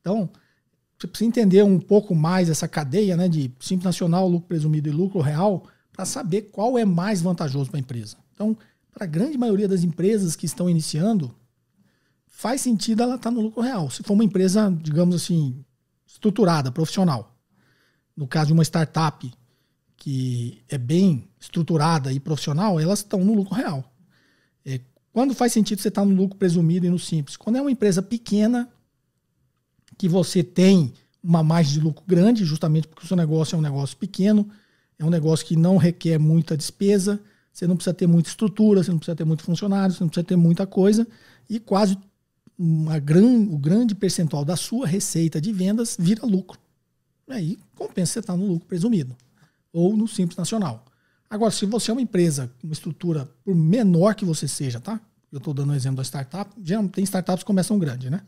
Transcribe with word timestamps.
Então, 0.00 0.28
você 0.98 1.06
precisa 1.06 1.28
entender 1.28 1.62
um 1.62 1.78
pouco 1.78 2.14
mais 2.14 2.48
essa 2.48 2.66
cadeia 2.66 3.16
né, 3.16 3.28
de 3.28 3.52
simples 3.60 3.84
nacional, 3.84 4.28
lucro 4.28 4.48
presumido 4.48 4.88
e 4.88 4.92
lucro 4.92 5.20
real, 5.20 5.64
para 5.92 6.04
saber 6.04 6.42
qual 6.42 6.78
é 6.78 6.84
mais 6.84 7.20
vantajoso 7.20 7.70
para 7.70 7.78
a 7.78 7.80
empresa. 7.80 8.16
Então, 8.34 8.56
para 8.92 9.04
a 9.04 9.08
grande 9.08 9.36
maioria 9.36 9.68
das 9.68 9.84
empresas 9.84 10.34
que 10.34 10.46
estão 10.46 10.68
iniciando, 10.70 11.34
faz 12.36 12.60
sentido 12.60 13.02
ela 13.02 13.14
estar 13.14 13.30
tá 13.30 13.34
no 13.34 13.40
lucro 13.40 13.62
real. 13.62 13.88
Se 13.90 14.02
for 14.02 14.12
uma 14.12 14.22
empresa, 14.22 14.70
digamos 14.82 15.16
assim, 15.16 15.64
estruturada, 16.06 16.70
profissional. 16.70 17.34
No 18.14 18.26
caso 18.28 18.48
de 18.48 18.52
uma 18.52 18.62
startup 18.62 19.32
que 19.96 20.62
é 20.68 20.76
bem 20.76 21.26
estruturada 21.40 22.12
e 22.12 22.20
profissional, 22.20 22.78
elas 22.78 22.98
estão 22.98 23.24
no 23.24 23.32
lucro 23.32 23.54
real. 23.54 23.90
É, 24.66 24.82
quando 25.14 25.34
faz 25.34 25.54
sentido 25.54 25.80
você 25.80 25.88
estar 25.88 26.02
tá 26.02 26.06
no 26.06 26.14
lucro 26.14 26.36
presumido 26.36 26.84
e 26.84 26.90
no 26.90 26.98
simples? 26.98 27.38
Quando 27.38 27.56
é 27.56 27.60
uma 27.62 27.70
empresa 27.70 28.02
pequena, 28.02 28.68
que 29.96 30.06
você 30.06 30.44
tem 30.44 30.92
uma 31.24 31.42
margem 31.42 31.72
de 31.72 31.80
lucro 31.80 32.04
grande, 32.06 32.44
justamente 32.44 32.86
porque 32.86 33.06
o 33.06 33.08
seu 33.08 33.16
negócio 33.16 33.56
é 33.56 33.58
um 33.58 33.62
negócio 33.62 33.96
pequeno, 33.96 34.46
é 34.98 35.04
um 35.06 35.10
negócio 35.10 35.46
que 35.46 35.56
não 35.56 35.78
requer 35.78 36.18
muita 36.18 36.54
despesa, 36.54 37.18
você 37.50 37.66
não 37.66 37.76
precisa 37.76 37.94
ter 37.94 38.06
muita 38.06 38.28
estrutura, 38.28 38.84
você 38.84 38.90
não 38.90 38.98
precisa 38.98 39.16
ter 39.16 39.24
muito 39.24 39.42
funcionário, 39.42 39.94
você 39.94 40.04
não 40.04 40.08
precisa 40.08 40.26
ter 40.26 40.36
muita 40.36 40.66
coisa, 40.66 41.08
e 41.48 41.58
quase 41.58 41.96
uma 42.58 42.98
gran, 42.98 43.42
o 43.50 43.58
grande 43.58 43.94
percentual 43.94 44.44
da 44.44 44.56
sua 44.56 44.86
receita 44.86 45.40
de 45.40 45.52
vendas 45.52 45.96
vira 45.98 46.24
lucro. 46.24 46.58
Aí 47.28 47.58
compensa 47.74 48.14
você 48.14 48.20
estar 48.20 48.36
no 48.36 48.46
lucro 48.46 48.66
presumido 48.66 49.16
ou 49.72 49.96
no 49.96 50.08
Simples 50.08 50.36
Nacional. 50.36 50.84
Agora, 51.28 51.50
se 51.50 51.66
você 51.66 51.90
é 51.90 51.94
uma 51.94 52.00
empresa, 52.00 52.50
uma 52.62 52.72
estrutura, 52.72 53.28
por 53.44 53.54
menor 53.54 54.14
que 54.14 54.24
você 54.24 54.46
seja, 54.46 54.80
tá? 54.80 55.00
Eu 55.30 55.38
estou 55.38 55.52
dando 55.52 55.72
um 55.72 55.74
exemplo 55.74 55.96
da 55.96 56.04
startup. 56.04 56.50
Já 56.62 56.82
tem 56.88 57.04
startups 57.04 57.42
que 57.42 57.46
começam 57.46 57.78
grande, 57.78 58.08
né? 58.08 58.22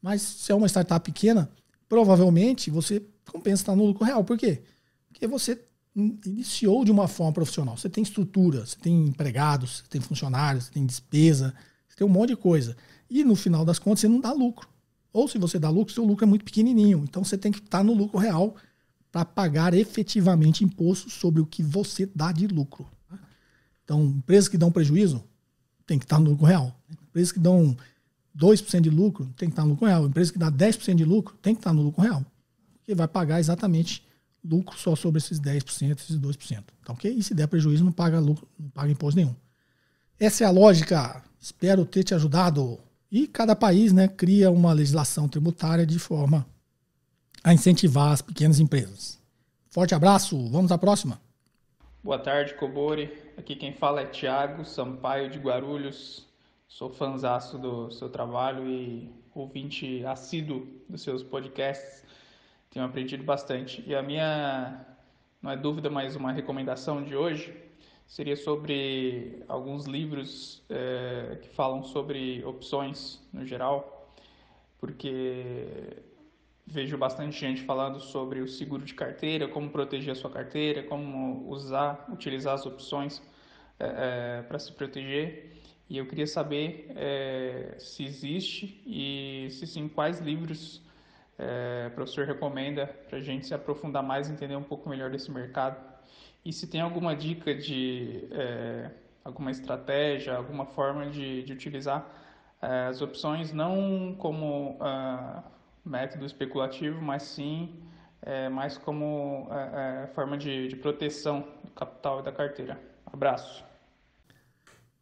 Mas 0.00 0.22
se 0.22 0.50
é 0.50 0.54
uma 0.54 0.66
startup 0.66 1.04
pequena, 1.04 1.50
provavelmente 1.88 2.70
você 2.70 3.02
compensa 3.30 3.62
estar 3.62 3.76
no 3.76 3.84
lucro 3.84 4.04
real. 4.04 4.24
Por 4.24 4.38
quê? 4.38 4.62
Porque 5.08 5.26
você 5.26 5.60
iniciou 5.94 6.84
de 6.84 6.90
uma 6.90 7.06
forma 7.06 7.32
profissional. 7.32 7.76
Você 7.76 7.88
tem 7.88 8.02
estrutura, 8.02 8.64
você 8.64 8.76
tem 8.76 9.06
empregados, 9.06 9.78
você 9.78 9.84
tem 9.90 10.00
funcionários, 10.00 10.64
você 10.64 10.72
tem 10.72 10.86
despesa, 10.86 11.54
você 11.88 11.96
tem 11.96 12.06
um 12.06 12.10
monte 12.10 12.30
de 12.30 12.36
coisa. 12.36 12.76
E 13.10 13.24
no 13.24 13.34
final 13.34 13.64
das 13.64 13.78
contas 13.78 14.00
você 14.00 14.08
não 14.08 14.20
dá 14.20 14.32
lucro. 14.32 14.68
Ou 15.12 15.26
se 15.26 15.36
você 15.36 15.58
dá 15.58 15.68
lucro, 15.68 15.92
seu 15.92 16.04
lucro 16.04 16.24
é 16.24 16.28
muito 16.28 16.44
pequenininho. 16.44 17.02
Então 17.02 17.24
você 17.24 17.36
tem 17.36 17.50
que 17.50 17.58
estar 17.58 17.82
no 17.82 17.92
lucro 17.92 18.18
real 18.18 18.54
para 19.10 19.24
pagar 19.24 19.74
efetivamente 19.74 20.64
imposto 20.64 21.10
sobre 21.10 21.40
o 21.40 21.46
que 21.46 21.62
você 21.62 22.08
dá 22.14 22.30
de 22.30 22.46
lucro. 22.46 22.86
Tá? 23.08 23.18
Então, 23.84 24.04
empresas 24.04 24.48
que 24.48 24.56
dão 24.56 24.70
prejuízo 24.70 25.22
tem 25.84 25.98
que 25.98 26.04
estar 26.04 26.20
no 26.20 26.30
lucro 26.30 26.46
real. 26.46 26.72
Empresas 27.08 27.32
que 27.32 27.40
dão 27.40 27.76
2% 28.36 28.80
de 28.80 28.90
lucro 28.90 29.26
tem 29.36 29.48
que 29.48 29.52
estar 29.52 29.64
no 29.64 29.70
lucro 29.70 29.86
real. 29.86 30.06
Empresa 30.06 30.32
que 30.32 30.38
dá 30.38 30.50
10% 30.50 30.94
de 30.94 31.04
lucro 31.04 31.36
tem 31.42 31.54
que 31.54 31.60
estar 31.60 31.72
no 31.72 31.82
lucro 31.82 32.02
real. 32.02 32.24
Porque 32.74 32.94
vai 32.94 33.08
pagar 33.08 33.40
exatamente 33.40 34.06
lucro 34.44 34.78
só 34.78 34.94
sobre 34.94 35.18
esses 35.18 35.40
10%, 35.40 35.98
esses 35.98 36.16
2%. 36.16 36.62
Tá 36.84 36.92
ok? 36.92 37.12
E 37.12 37.22
se 37.22 37.34
der 37.34 37.48
prejuízo, 37.48 37.84
não 37.84 37.92
paga 37.92 38.20
lucro, 38.20 38.46
não 38.58 38.70
paga 38.70 38.90
imposto 38.90 39.18
nenhum. 39.18 39.34
Essa 40.18 40.44
é 40.44 40.46
a 40.46 40.50
lógica. 40.50 41.22
Espero 41.40 41.84
ter 41.84 42.04
te 42.04 42.14
ajudado. 42.14 42.78
E 43.10 43.26
cada 43.26 43.56
país 43.56 43.92
né, 43.92 44.06
cria 44.06 44.52
uma 44.52 44.72
legislação 44.72 45.28
tributária 45.28 45.84
de 45.84 45.98
forma 45.98 46.46
a 47.42 47.52
incentivar 47.52 48.12
as 48.12 48.22
pequenas 48.22 48.60
empresas. 48.60 49.20
Forte 49.68 49.96
abraço, 49.96 50.48
vamos 50.48 50.70
à 50.70 50.78
próxima. 50.78 51.20
Boa 52.04 52.20
tarde, 52.20 52.54
Cobori. 52.54 53.12
Aqui 53.36 53.56
quem 53.56 53.72
fala 53.72 54.02
é 54.02 54.06
Tiago 54.06 54.64
Sampaio 54.64 55.28
de 55.28 55.40
Guarulhos. 55.40 56.24
Sou 56.68 56.88
fãzaço 56.88 57.58
do 57.58 57.90
seu 57.90 58.08
trabalho 58.08 58.68
e 58.68 59.10
ouvinte 59.34 60.04
assíduo 60.06 60.68
dos 60.88 61.02
seus 61.02 61.20
podcasts. 61.24 62.04
Tenho 62.70 62.84
aprendido 62.84 63.24
bastante. 63.24 63.82
E 63.88 63.92
a 63.92 64.02
minha, 64.02 64.86
não 65.42 65.50
é 65.50 65.56
dúvida, 65.56 65.90
mas 65.90 66.14
uma 66.14 66.30
recomendação 66.30 67.02
de 67.02 67.16
hoje 67.16 67.52
seria 68.10 68.34
sobre 68.34 69.40
alguns 69.46 69.86
livros 69.86 70.64
é, 70.68 71.38
que 71.40 71.48
falam 71.50 71.84
sobre 71.84 72.44
opções 72.44 73.20
no 73.32 73.46
geral, 73.46 74.12
porque 74.80 76.02
vejo 76.66 76.98
bastante 76.98 77.38
gente 77.38 77.62
falando 77.62 78.00
sobre 78.00 78.40
o 78.40 78.48
seguro 78.48 78.84
de 78.84 78.94
carteira, 78.94 79.46
como 79.46 79.70
proteger 79.70 80.10
a 80.10 80.16
sua 80.16 80.28
carteira, 80.28 80.82
como 80.82 81.48
usar, 81.48 82.04
utilizar 82.12 82.54
as 82.54 82.66
opções 82.66 83.22
é, 83.78 84.38
é, 84.38 84.42
para 84.42 84.58
se 84.58 84.72
proteger. 84.72 85.52
E 85.88 85.96
eu 85.96 86.04
queria 86.04 86.26
saber 86.26 86.90
é, 86.96 87.76
se 87.78 88.04
existe 88.04 88.82
e, 88.84 89.46
se 89.52 89.68
sim, 89.68 89.86
quais 89.88 90.18
livros 90.18 90.82
é, 91.38 91.86
o 91.86 91.94
professor 91.94 92.26
recomenda 92.26 92.88
para 93.08 93.18
a 93.18 93.22
gente 93.22 93.46
se 93.46 93.54
aprofundar 93.54 94.02
mais, 94.02 94.28
entender 94.28 94.56
um 94.56 94.64
pouco 94.64 94.88
melhor 94.88 95.10
desse 95.10 95.30
mercado. 95.30 95.89
E 96.44 96.52
se 96.52 96.66
tem 96.66 96.80
alguma 96.80 97.14
dica 97.14 97.54
de 97.54 98.28
é, 98.30 98.90
alguma 99.24 99.50
estratégia, 99.50 100.36
alguma 100.36 100.66
forma 100.66 101.06
de, 101.10 101.42
de 101.42 101.52
utilizar 101.52 102.06
é, 102.62 102.86
as 102.86 103.00
opções, 103.00 103.52
não 103.52 104.14
como 104.18 104.78
uh, 104.80 105.42
método 105.84 106.24
especulativo, 106.24 107.00
mas 107.00 107.22
sim 107.22 107.80
é, 108.22 108.48
mais 108.48 108.76
como 108.76 109.48
é, 109.50 110.04
é, 110.04 110.06
forma 110.08 110.36
de, 110.36 110.68
de 110.68 110.76
proteção 110.76 111.44
do 111.64 111.70
capital 111.70 112.20
e 112.20 112.22
da 112.22 112.32
carteira. 112.32 112.80
Abraço. 113.06 113.64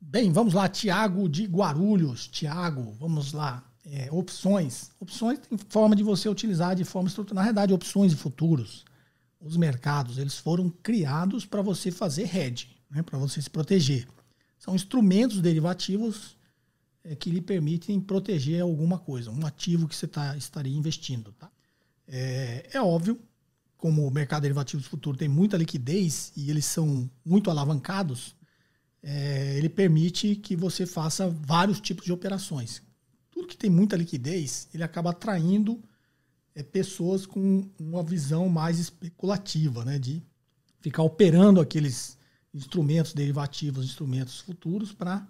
Bem, 0.00 0.32
vamos 0.32 0.54
lá, 0.54 0.68
Tiago 0.68 1.28
de 1.28 1.44
Guarulhos. 1.44 2.28
Tiago, 2.28 2.92
vamos 2.92 3.32
lá. 3.32 3.64
É, 3.84 4.08
opções. 4.12 4.92
Opções 5.00 5.38
tem 5.38 5.58
forma 5.68 5.96
de 5.96 6.02
você 6.02 6.28
utilizar 6.28 6.76
de 6.76 6.84
forma 6.84 7.08
estruturada. 7.08 7.34
Na 7.34 7.42
realidade, 7.42 7.74
opções 7.74 8.12
e 8.12 8.16
futuros, 8.16 8.84
os 9.40 9.56
mercados, 9.56 10.18
eles 10.18 10.36
foram 10.36 10.68
criados 10.68 11.46
para 11.46 11.62
você 11.62 11.90
fazer 11.90 12.34
hedge, 12.34 12.76
né, 12.90 13.02
para 13.02 13.18
você 13.18 13.40
se 13.40 13.48
proteger. 13.48 14.06
São 14.58 14.74
instrumentos 14.74 15.40
derivativos 15.40 16.36
é, 17.04 17.14
que 17.14 17.30
lhe 17.30 17.40
permitem 17.40 18.00
proteger 18.00 18.62
alguma 18.62 18.98
coisa, 18.98 19.30
um 19.30 19.46
ativo 19.46 19.86
que 19.86 19.94
você 19.94 20.08
tá, 20.08 20.36
estaria 20.36 20.76
investindo. 20.76 21.32
Tá? 21.32 21.50
É, 22.06 22.68
é 22.72 22.82
óbvio, 22.82 23.20
como 23.76 24.06
o 24.06 24.10
mercado 24.10 24.40
de 24.40 24.48
derivativos 24.48 24.86
futuro 24.86 25.16
tem 25.16 25.28
muita 25.28 25.56
liquidez 25.56 26.32
e 26.36 26.50
eles 26.50 26.64
são 26.64 27.08
muito 27.24 27.50
alavancados, 27.50 28.34
é, 29.00 29.56
ele 29.56 29.68
permite 29.68 30.34
que 30.34 30.56
você 30.56 30.84
faça 30.84 31.28
vários 31.28 31.80
tipos 31.80 32.04
de 32.04 32.12
operações. 32.12 32.82
Tudo 33.30 33.46
que 33.46 33.56
tem 33.56 33.70
muita 33.70 33.96
liquidez, 33.96 34.68
ele 34.74 34.82
acaba 34.82 35.10
atraindo 35.10 35.80
é, 36.58 36.62
pessoas 36.64 37.24
com 37.24 37.70
uma 37.78 38.02
visão 38.02 38.48
mais 38.48 38.80
especulativa, 38.80 39.84
né, 39.84 39.96
de 39.96 40.20
ficar 40.80 41.04
operando 41.04 41.60
aqueles 41.60 42.18
instrumentos 42.52 43.12
derivativos, 43.12 43.84
instrumentos 43.84 44.40
futuros 44.40 44.92
para 44.92 45.24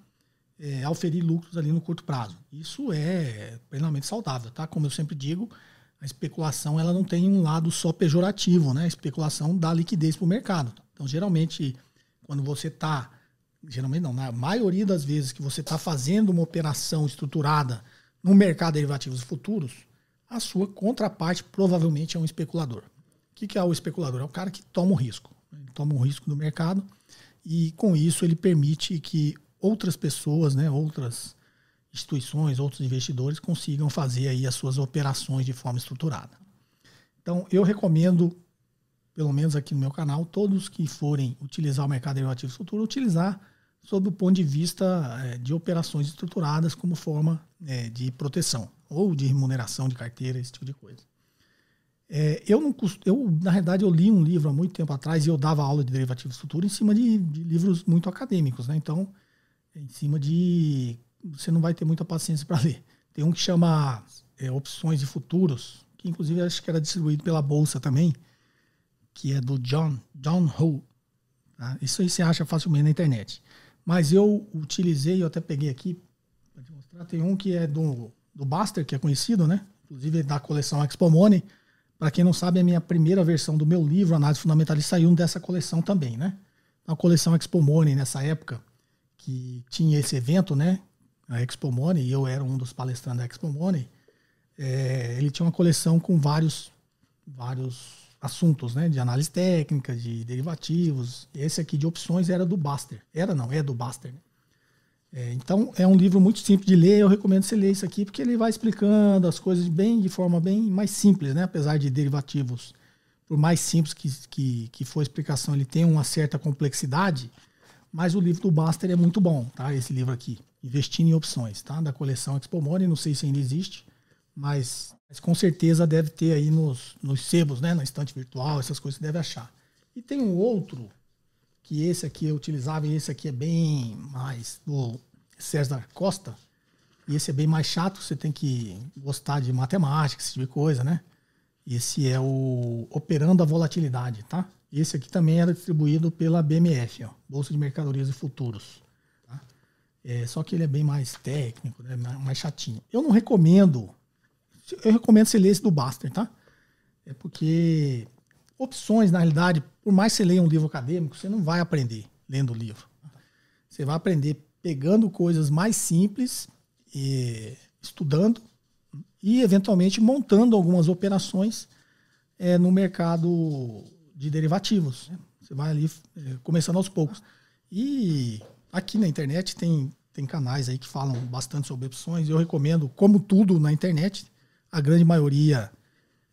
é, 0.58 0.82
auferir 0.84 1.22
lucros 1.22 1.58
ali 1.58 1.70
no 1.70 1.82
curto 1.82 2.02
prazo. 2.02 2.38
Isso 2.50 2.90
é 2.94 3.58
plenamente 3.68 4.06
saudável, 4.06 4.50
tá? 4.50 4.66
Como 4.66 4.86
eu 4.86 4.90
sempre 4.90 5.14
digo, 5.14 5.50
a 6.00 6.06
especulação 6.06 6.80
ela 6.80 6.94
não 6.94 7.04
tem 7.04 7.28
um 7.28 7.42
lado 7.42 7.70
só 7.70 7.92
pejorativo, 7.92 8.72
né? 8.72 8.84
A 8.84 8.88
especulação 8.88 9.54
dá 9.54 9.74
liquidez 9.74 10.16
para 10.16 10.24
o 10.24 10.28
mercado. 10.28 10.72
Então, 10.94 11.06
geralmente, 11.06 11.76
quando 12.22 12.42
você 12.42 12.68
está, 12.68 13.10
geralmente 13.68 14.02
não, 14.02 14.14
na 14.14 14.32
maioria 14.32 14.86
das 14.86 15.04
vezes 15.04 15.30
que 15.30 15.42
você 15.42 15.60
está 15.60 15.76
fazendo 15.76 16.30
uma 16.30 16.42
operação 16.42 17.04
estruturada 17.04 17.84
no 18.22 18.34
mercado 18.34 18.74
de 18.74 18.80
derivativos 18.80 19.20
futuros, 19.20 19.87
a 20.28 20.38
sua 20.38 20.66
contraparte 20.66 21.42
provavelmente 21.42 22.16
é 22.16 22.20
um 22.20 22.24
especulador. 22.24 22.82
O 23.30 23.34
que, 23.34 23.56
é 23.56 23.62
o 23.62 23.72
especulador? 23.72 24.20
É 24.20 24.24
o 24.24 24.28
cara 24.28 24.50
que 24.50 24.62
toma 24.62 24.92
o 24.92 24.96
risco. 24.96 25.34
Ele 25.52 25.70
toma 25.72 25.94
o 25.94 25.98
risco 25.98 26.28
do 26.28 26.36
mercado 26.36 26.84
e, 27.44 27.72
com 27.72 27.96
isso, 27.96 28.24
ele 28.24 28.36
permite 28.36 28.98
que 29.00 29.34
outras 29.60 29.96
pessoas, 29.96 30.54
né, 30.54 30.70
outras 30.70 31.34
instituições, 31.92 32.58
outros 32.58 32.80
investidores 32.80 33.38
consigam 33.38 33.88
fazer 33.88 34.28
aí 34.28 34.46
as 34.46 34.54
suas 34.54 34.76
operações 34.76 35.46
de 35.46 35.52
forma 35.52 35.78
estruturada. 35.78 36.36
Então, 37.22 37.46
eu 37.50 37.62
recomendo, 37.62 38.36
pelo 39.14 39.32
menos 39.32 39.56
aqui 39.56 39.72
no 39.72 39.80
meu 39.80 39.90
canal, 39.90 40.26
todos 40.26 40.68
que 40.68 40.86
forem 40.86 41.36
utilizar 41.40 41.86
o 41.86 41.88
mercado 41.88 42.20
de 42.34 42.48
futuro, 42.48 42.82
utilizar 42.82 43.40
sob 43.82 44.08
o 44.08 44.12
ponto 44.12 44.34
de 44.34 44.42
vista 44.42 45.18
é, 45.24 45.38
de 45.38 45.54
operações 45.54 46.08
estruturadas 46.08 46.74
como 46.74 46.94
forma 46.94 47.40
é, 47.64 47.88
de 47.88 48.10
proteção 48.10 48.70
ou 48.88 49.14
de 49.14 49.26
remuneração 49.26 49.88
de 49.88 49.94
carteira, 49.94 50.38
esse 50.38 50.52
tipo 50.52 50.64
de 50.64 50.74
coisa. 50.74 51.02
É, 52.08 52.42
eu 52.46 52.60
não 52.60 52.74
eu 53.04 53.30
na 53.42 53.50
realidade 53.50 53.84
eu 53.84 53.90
li 53.90 54.10
um 54.10 54.22
livro 54.22 54.48
há 54.48 54.52
muito 54.52 54.72
tempo 54.72 54.90
atrás 54.92 55.26
e 55.26 55.28
eu 55.28 55.36
dava 55.36 55.62
aula 55.62 55.84
de 55.84 55.92
derivativos 55.92 56.38
futuros 56.38 56.72
em 56.72 56.74
cima 56.74 56.94
de, 56.94 57.18
de 57.18 57.44
livros 57.44 57.84
muito 57.84 58.08
acadêmicos, 58.08 58.66
né? 58.66 58.76
Então 58.76 59.12
em 59.74 59.88
cima 59.88 60.18
de. 60.18 60.98
Você 61.24 61.50
não 61.50 61.60
vai 61.60 61.74
ter 61.74 61.84
muita 61.84 62.04
paciência 62.04 62.46
para 62.46 62.60
ler. 62.60 62.82
Tem 63.12 63.24
um 63.24 63.32
que 63.32 63.40
chama 63.40 64.04
é, 64.38 64.50
Opções 64.50 65.00
de 65.00 65.06
Futuros, 65.06 65.84
que 65.96 66.08
inclusive 66.08 66.40
acho 66.40 66.62
que 66.62 66.70
era 66.70 66.80
distribuído 66.80 67.24
pela 67.24 67.42
Bolsa 67.42 67.80
também, 67.80 68.14
que 69.12 69.32
é 69.32 69.40
do 69.40 69.58
John, 69.58 69.98
John 70.14 70.46
Ho. 70.58 70.82
Tá? 71.56 71.76
Isso 71.82 72.02
aí 72.02 72.08
você 72.08 72.22
acha 72.22 72.44
facilmente 72.44 72.84
na 72.84 72.90
internet. 72.90 73.42
Mas 73.84 74.12
eu 74.12 74.48
utilizei, 74.54 75.22
eu 75.22 75.26
até 75.26 75.40
peguei 75.40 75.68
aqui 75.68 76.00
para 76.54 76.62
te 76.62 76.72
mostrar. 76.72 77.04
Tem 77.06 77.20
um 77.22 77.36
que 77.36 77.54
é 77.54 77.66
do, 77.66 78.12
do 78.38 78.44
Buster, 78.44 78.86
que 78.86 78.94
é 78.94 78.98
conhecido, 78.98 79.48
né? 79.48 79.60
Inclusive 79.86 80.22
da 80.22 80.38
coleção 80.38 80.82
Expo 80.84 81.10
Money. 81.10 81.42
Para 81.98 82.08
quem 82.12 82.22
não 82.22 82.32
sabe, 82.32 82.60
a 82.60 82.64
minha 82.64 82.80
primeira 82.80 83.24
versão 83.24 83.58
do 83.58 83.66
meu 83.66 83.84
livro, 83.84 84.14
Análise 84.14 84.38
Fundamentalista, 84.38 84.90
saiu 84.90 85.12
dessa 85.12 85.40
coleção 85.40 85.82
também, 85.82 86.16
né? 86.16 86.38
A 86.86 86.94
coleção 86.94 87.34
Expo 87.34 87.60
Money, 87.60 87.96
nessa 87.96 88.22
época, 88.22 88.60
que 89.16 89.64
tinha 89.68 89.98
esse 89.98 90.14
evento, 90.14 90.54
né? 90.54 90.78
A 91.28 91.42
Expo 91.42 91.72
Money, 91.72 92.04
e 92.04 92.12
eu 92.12 92.28
era 92.28 92.42
um 92.44 92.56
dos 92.56 92.72
palestrantes 92.72 93.18
da 93.18 93.26
Expo 93.26 93.48
Money. 93.48 93.88
É, 94.56 95.16
ele 95.18 95.32
tinha 95.32 95.44
uma 95.44 95.52
coleção 95.52 95.98
com 95.98 96.16
vários, 96.16 96.70
vários 97.26 98.08
assuntos, 98.20 98.76
né? 98.76 98.88
De 98.88 99.00
análise 99.00 99.28
técnica, 99.28 99.96
de 99.96 100.24
derivativos. 100.24 101.28
Esse 101.34 101.60
aqui 101.60 101.76
de 101.76 101.88
opções 101.88 102.28
era 102.28 102.46
do 102.46 102.56
Baster. 102.56 103.02
Era 103.12 103.34
não, 103.34 103.50
é 103.50 103.64
do 103.64 103.74
Baster. 103.74 104.12
Né? 104.12 104.20
É, 105.12 105.32
então 105.32 105.72
é 105.76 105.86
um 105.86 105.96
livro 105.96 106.20
muito 106.20 106.38
simples 106.40 106.66
de 106.66 106.76
ler. 106.76 106.98
Eu 106.98 107.08
recomendo 107.08 107.42
você 107.42 107.56
ler 107.56 107.70
isso 107.70 107.84
aqui 107.84 108.04
porque 108.04 108.20
ele 108.20 108.36
vai 108.36 108.50
explicando 108.50 109.26
as 109.26 109.38
coisas 109.38 109.66
bem 109.68 110.00
de 110.00 110.08
forma 110.08 110.40
bem 110.40 110.60
mais 110.62 110.90
simples, 110.90 111.34
né? 111.34 111.44
Apesar 111.44 111.78
de 111.78 111.88
derivativos, 111.88 112.74
por 113.26 113.38
mais 113.38 113.60
simples 113.60 113.94
que, 113.94 114.10
que, 114.28 114.68
que 114.68 114.84
for 114.84 115.00
a 115.00 115.02
explicação, 115.02 115.54
ele 115.54 115.64
tem 115.64 115.84
uma 115.84 116.04
certa 116.04 116.38
complexidade. 116.38 117.30
Mas 117.90 118.14
o 118.14 118.20
livro 118.20 118.42
do 118.42 118.50
Baster 118.50 118.90
é 118.90 118.96
muito 118.96 119.20
bom, 119.20 119.46
tá? 119.56 119.74
Esse 119.74 119.92
livro 119.92 120.12
aqui. 120.12 120.38
investindo 120.62 121.08
em 121.08 121.14
opções, 121.14 121.62
tá? 121.62 121.80
Da 121.80 121.92
coleção 121.92 122.36
Expo 122.36 122.60
Money, 122.60 122.86
não 122.86 122.96
sei 122.96 123.14
se 123.14 123.24
ainda 123.24 123.38
existe, 123.38 123.86
mas, 124.36 124.94
mas 125.08 125.18
com 125.18 125.34
certeza 125.34 125.86
deve 125.86 126.10
ter 126.10 126.32
aí 126.32 126.50
nos, 126.50 126.96
nos 127.02 127.24
sebos, 127.24 127.60
né? 127.62 127.72
Na 127.74 127.82
estante 127.82 128.14
virtual, 128.14 128.60
essas 128.60 128.78
coisas 128.78 128.98
você 128.98 129.06
deve 129.06 129.18
achar. 129.18 129.50
E 129.96 130.02
tem 130.02 130.20
um 130.20 130.36
outro, 130.36 130.88
que 131.68 131.84
esse 131.84 132.06
aqui 132.06 132.24
eu 132.24 132.34
utilizava, 132.34 132.86
e 132.86 132.94
esse 132.94 133.10
aqui 133.10 133.28
é 133.28 133.32
bem 133.32 133.94
mais 134.10 134.58
do 134.66 134.98
César 135.38 135.86
Costa, 135.92 136.34
e 137.06 137.14
esse 137.14 137.30
é 137.30 137.34
bem 137.34 137.46
mais 137.46 137.66
chato, 137.66 138.00
você 138.00 138.16
tem 138.16 138.32
que 138.32 138.80
gostar 138.96 139.40
de 139.40 139.52
matemática, 139.52 140.22
esse 140.22 140.32
tipo 140.32 140.46
de 140.46 140.50
coisa, 140.50 140.82
né? 140.82 141.02
Esse 141.66 142.08
é 142.08 142.18
o 142.18 142.88
Operando 142.88 143.42
a 143.42 143.46
Volatilidade, 143.46 144.22
tá? 144.22 144.48
Esse 144.72 144.96
aqui 144.96 145.10
também 145.10 145.42
era 145.42 145.52
distribuído 145.52 146.10
pela 146.10 146.42
BMF, 146.42 147.04
ó, 147.04 147.10
Bolsa 147.28 147.52
de 147.52 147.58
Mercadorias 147.58 148.08
e 148.08 148.14
Futuros. 148.14 148.82
Tá? 149.26 149.38
É, 150.02 150.26
só 150.26 150.42
que 150.42 150.54
ele 150.54 150.64
é 150.64 150.66
bem 150.66 150.82
mais 150.82 151.16
técnico, 151.22 151.82
né, 151.82 151.96
mais 151.96 152.38
chatinho. 152.38 152.82
Eu 152.90 153.02
não 153.02 153.10
recomendo, 153.10 153.90
eu 154.82 154.90
recomendo 154.90 155.26
você 155.26 155.38
ler 155.38 155.50
esse 155.50 155.62
do 155.62 155.70
Baster, 155.70 156.10
tá? 156.10 156.30
É 157.04 157.12
porque 157.12 158.08
opções, 158.58 159.10
na 159.10 159.18
realidade, 159.18 159.62
por 159.82 159.92
mais 159.92 160.12
que 160.12 160.18
você 160.18 160.24
leia 160.24 160.42
um 160.42 160.48
livro 160.48 160.66
acadêmico, 160.66 161.16
você 161.16 161.28
não 161.28 161.42
vai 161.42 161.60
aprender 161.60 162.04
lendo 162.28 162.52
o 162.52 162.56
livro. 162.56 162.86
Você 163.68 163.84
vai 163.84 163.94
aprender 163.94 164.44
pegando 164.60 165.08
coisas 165.08 165.48
mais 165.48 165.76
simples, 165.76 166.48
e 166.94 167.56
estudando 167.82 168.40
e, 169.22 169.42
eventualmente, 169.42 170.00
montando 170.00 170.56
algumas 170.56 170.88
operações 170.88 171.68
é, 172.38 172.56
no 172.56 172.70
mercado 172.70 173.84
de 174.14 174.30
derivativos. 174.30 175.10
Você 175.40 175.54
vai 175.54 175.70
ali 175.70 175.90
é, 176.16 176.36
começando 176.42 176.76
aos 176.76 176.88
poucos. 176.88 177.22
E 177.70 178.40
aqui 178.72 178.96
na 178.96 179.08
internet 179.08 179.56
tem, 179.56 179.92
tem 180.12 180.24
canais 180.24 180.68
aí 180.68 180.78
que 180.78 180.86
falam 180.86 181.18
bastante 181.26 181.68
sobre 181.68 181.86
opções. 181.86 182.28
Eu 182.28 182.38
recomendo, 182.38 182.88
como 182.90 183.18
tudo 183.18 183.58
na 183.58 183.72
internet, 183.72 184.30
a 184.70 184.80
grande 184.80 185.04
maioria 185.04 185.70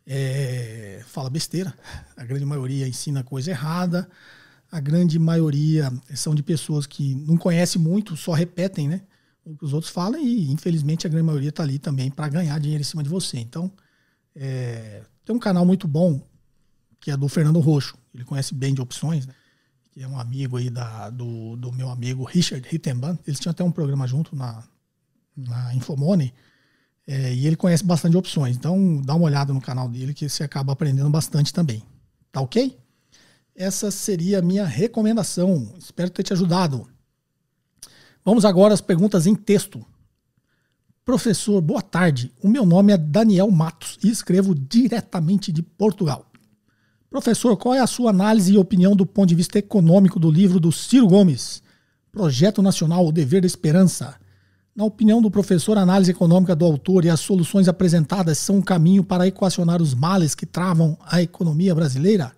é, 0.06 1.02
fala 1.06 1.28
besteira, 1.28 1.74
a 2.16 2.24
grande 2.24 2.44
maioria 2.44 2.86
ensina 2.86 3.24
coisa 3.24 3.50
errada, 3.50 4.08
a 4.70 4.80
grande 4.80 5.18
maioria 5.18 5.92
são 6.14 6.34
de 6.34 6.42
pessoas 6.42 6.86
que 6.86 7.14
não 7.14 7.36
conhecem 7.36 7.80
muito, 7.80 8.16
só 8.16 8.32
repetem 8.32 8.88
né, 8.88 9.02
o 9.44 9.56
que 9.56 9.64
os 9.64 9.72
outros 9.72 9.92
falam 9.92 10.20
e, 10.20 10.50
infelizmente, 10.50 11.06
a 11.06 11.10
grande 11.10 11.26
maioria 11.26 11.48
está 11.48 11.62
ali 11.62 11.78
também 11.78 12.10
para 12.10 12.28
ganhar 12.28 12.58
dinheiro 12.58 12.82
em 12.82 12.84
cima 12.84 13.02
de 13.02 13.08
você. 13.08 13.38
Então, 13.38 13.70
é, 14.34 15.02
tem 15.24 15.34
um 15.34 15.38
canal 15.38 15.64
muito 15.64 15.88
bom 15.88 16.20
que 17.00 17.10
é 17.10 17.16
do 17.16 17.28
Fernando 17.28 17.60
Roxo. 17.60 17.96
Ele 18.14 18.24
conhece 18.24 18.54
bem 18.54 18.74
de 18.74 18.80
opções, 18.80 19.26
né? 19.26 19.34
que 19.92 20.02
é 20.02 20.08
um 20.08 20.18
amigo 20.18 20.56
aí 20.56 20.68
da, 20.68 21.08
do, 21.08 21.56
do 21.56 21.72
meu 21.72 21.88
amigo 21.88 22.24
Richard 22.24 22.66
Rittenban. 22.68 23.18
Eles 23.26 23.38
tinham 23.38 23.50
até 23.50 23.62
um 23.62 23.70
programa 23.70 24.06
junto 24.06 24.34
na, 24.34 24.62
na 25.36 25.74
Infomoney. 25.74 26.34
É, 27.06 27.32
e 27.32 27.46
ele 27.46 27.56
conhece 27.56 27.84
bastante 27.84 28.16
opções. 28.16 28.56
Então, 28.56 29.00
dá 29.00 29.14
uma 29.14 29.26
olhada 29.26 29.52
no 29.52 29.60
canal 29.60 29.88
dele 29.88 30.12
que 30.12 30.28
você 30.28 30.42
acaba 30.42 30.72
aprendendo 30.72 31.08
bastante 31.08 31.52
também. 31.52 31.82
Tá 32.32 32.40
ok? 32.40 32.76
Essa 33.54 33.90
seria 33.90 34.40
a 34.40 34.42
minha 34.42 34.66
recomendação. 34.66 35.72
Espero 35.78 36.10
ter 36.10 36.22
te 36.22 36.32
ajudado. 36.32 36.86
Vamos 38.24 38.44
agora 38.44 38.74
às 38.74 38.80
perguntas 38.80 39.26
em 39.26 39.34
texto. 39.34 39.84
Professor, 41.04 41.60
boa 41.60 41.80
tarde. 41.80 42.32
O 42.42 42.48
meu 42.48 42.66
nome 42.66 42.92
é 42.92 42.98
Daniel 42.98 43.48
Matos 43.50 43.96
e 44.02 44.10
escrevo 44.10 44.52
diretamente 44.52 45.52
de 45.52 45.62
Portugal. 45.62 46.26
Professor, 47.08 47.56
qual 47.56 47.74
é 47.74 47.78
a 47.78 47.86
sua 47.86 48.10
análise 48.10 48.52
e 48.52 48.58
opinião 48.58 48.96
do 48.96 49.06
ponto 49.06 49.28
de 49.28 49.34
vista 49.36 49.58
econômico 49.58 50.18
do 50.18 50.30
livro 50.30 50.58
do 50.58 50.72
Ciro 50.72 51.06
Gomes, 51.06 51.62
Projeto 52.10 52.60
Nacional 52.60 53.06
O 53.06 53.12
Dever 53.12 53.40
da 53.40 53.46
Esperança? 53.46 54.16
Na 54.76 54.84
opinião 54.84 55.22
do 55.22 55.30
professor, 55.30 55.78
a 55.78 55.80
análise 55.80 56.10
econômica 56.10 56.54
do 56.54 56.66
autor 56.66 57.06
e 57.06 57.08
as 57.08 57.20
soluções 57.20 57.66
apresentadas 57.66 58.36
são 58.36 58.56
um 58.56 58.62
caminho 58.62 59.02
para 59.02 59.26
equacionar 59.26 59.80
os 59.80 59.94
males 59.94 60.34
que 60.34 60.44
travam 60.44 60.98
a 61.06 61.22
economia 61.22 61.74
brasileira? 61.74 62.30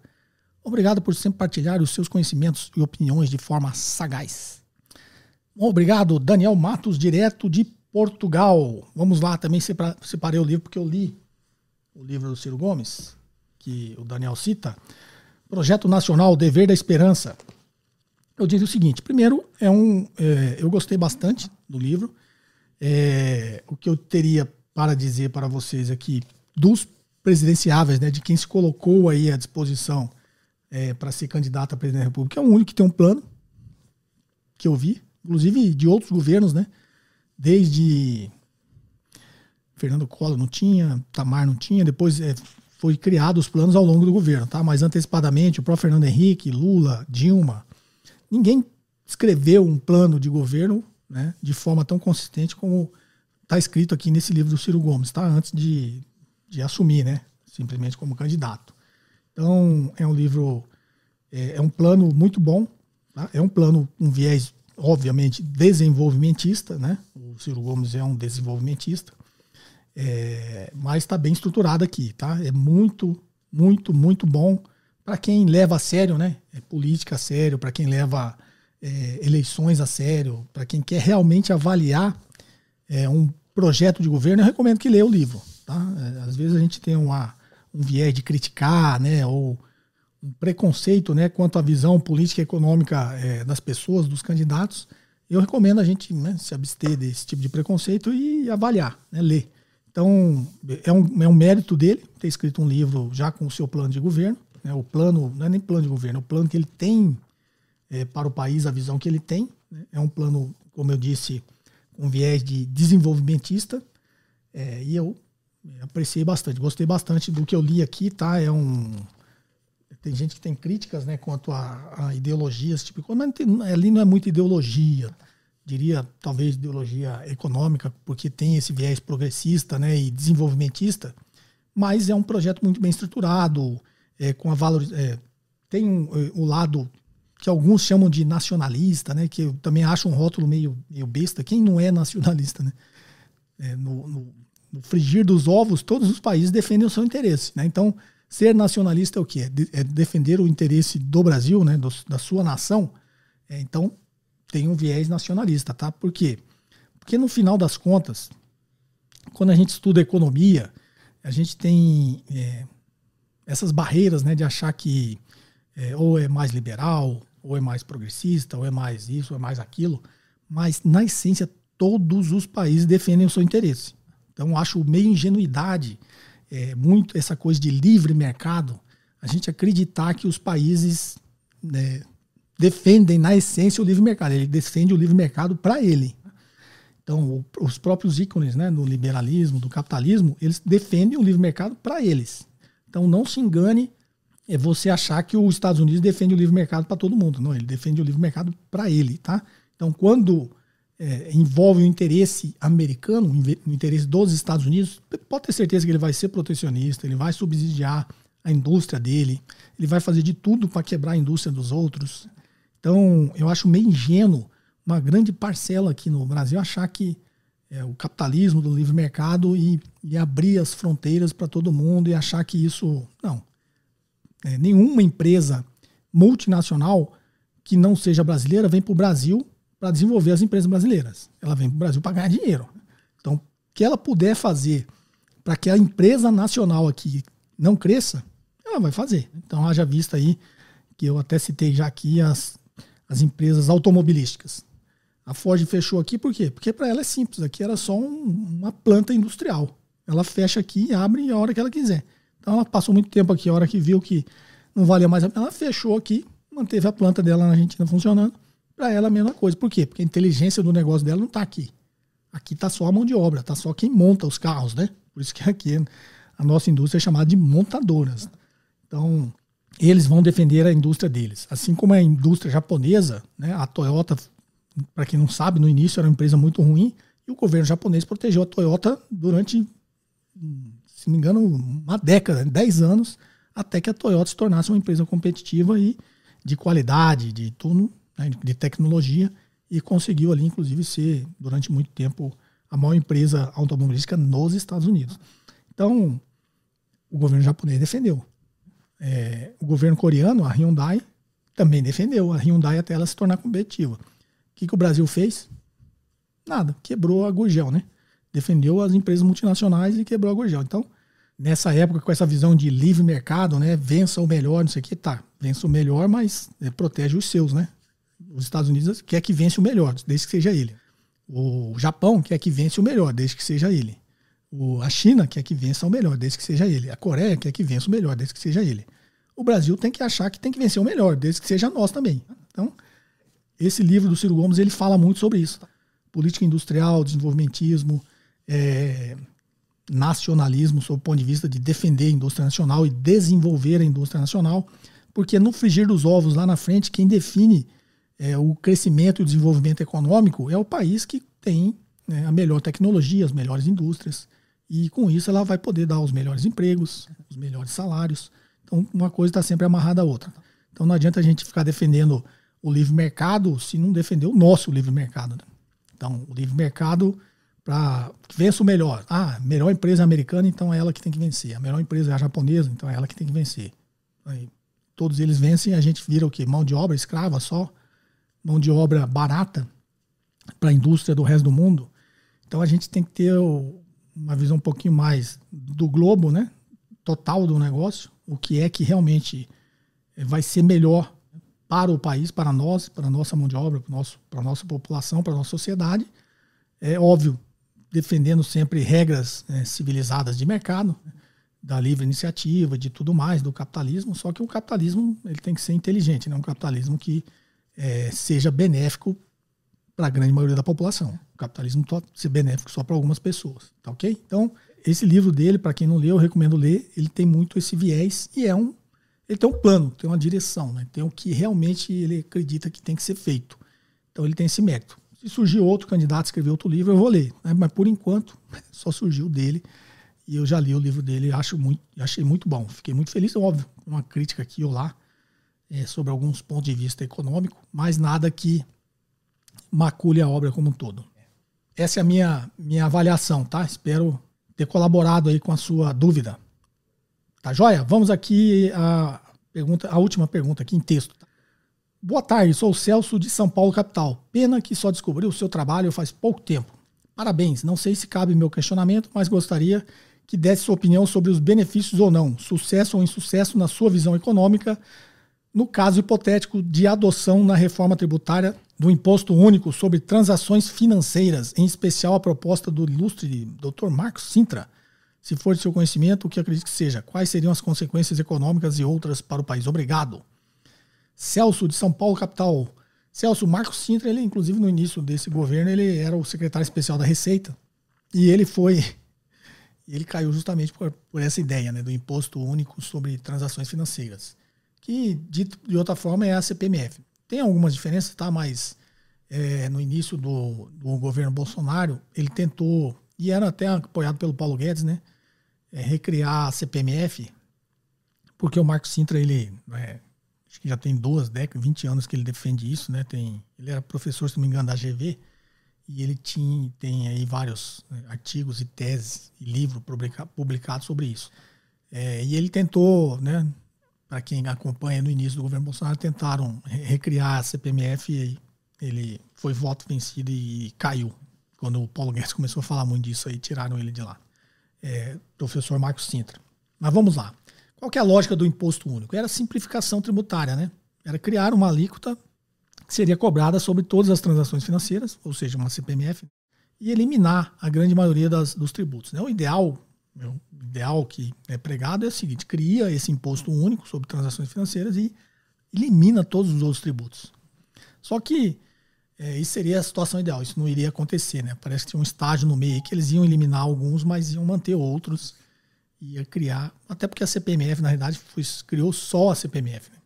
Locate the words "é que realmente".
388.61-389.47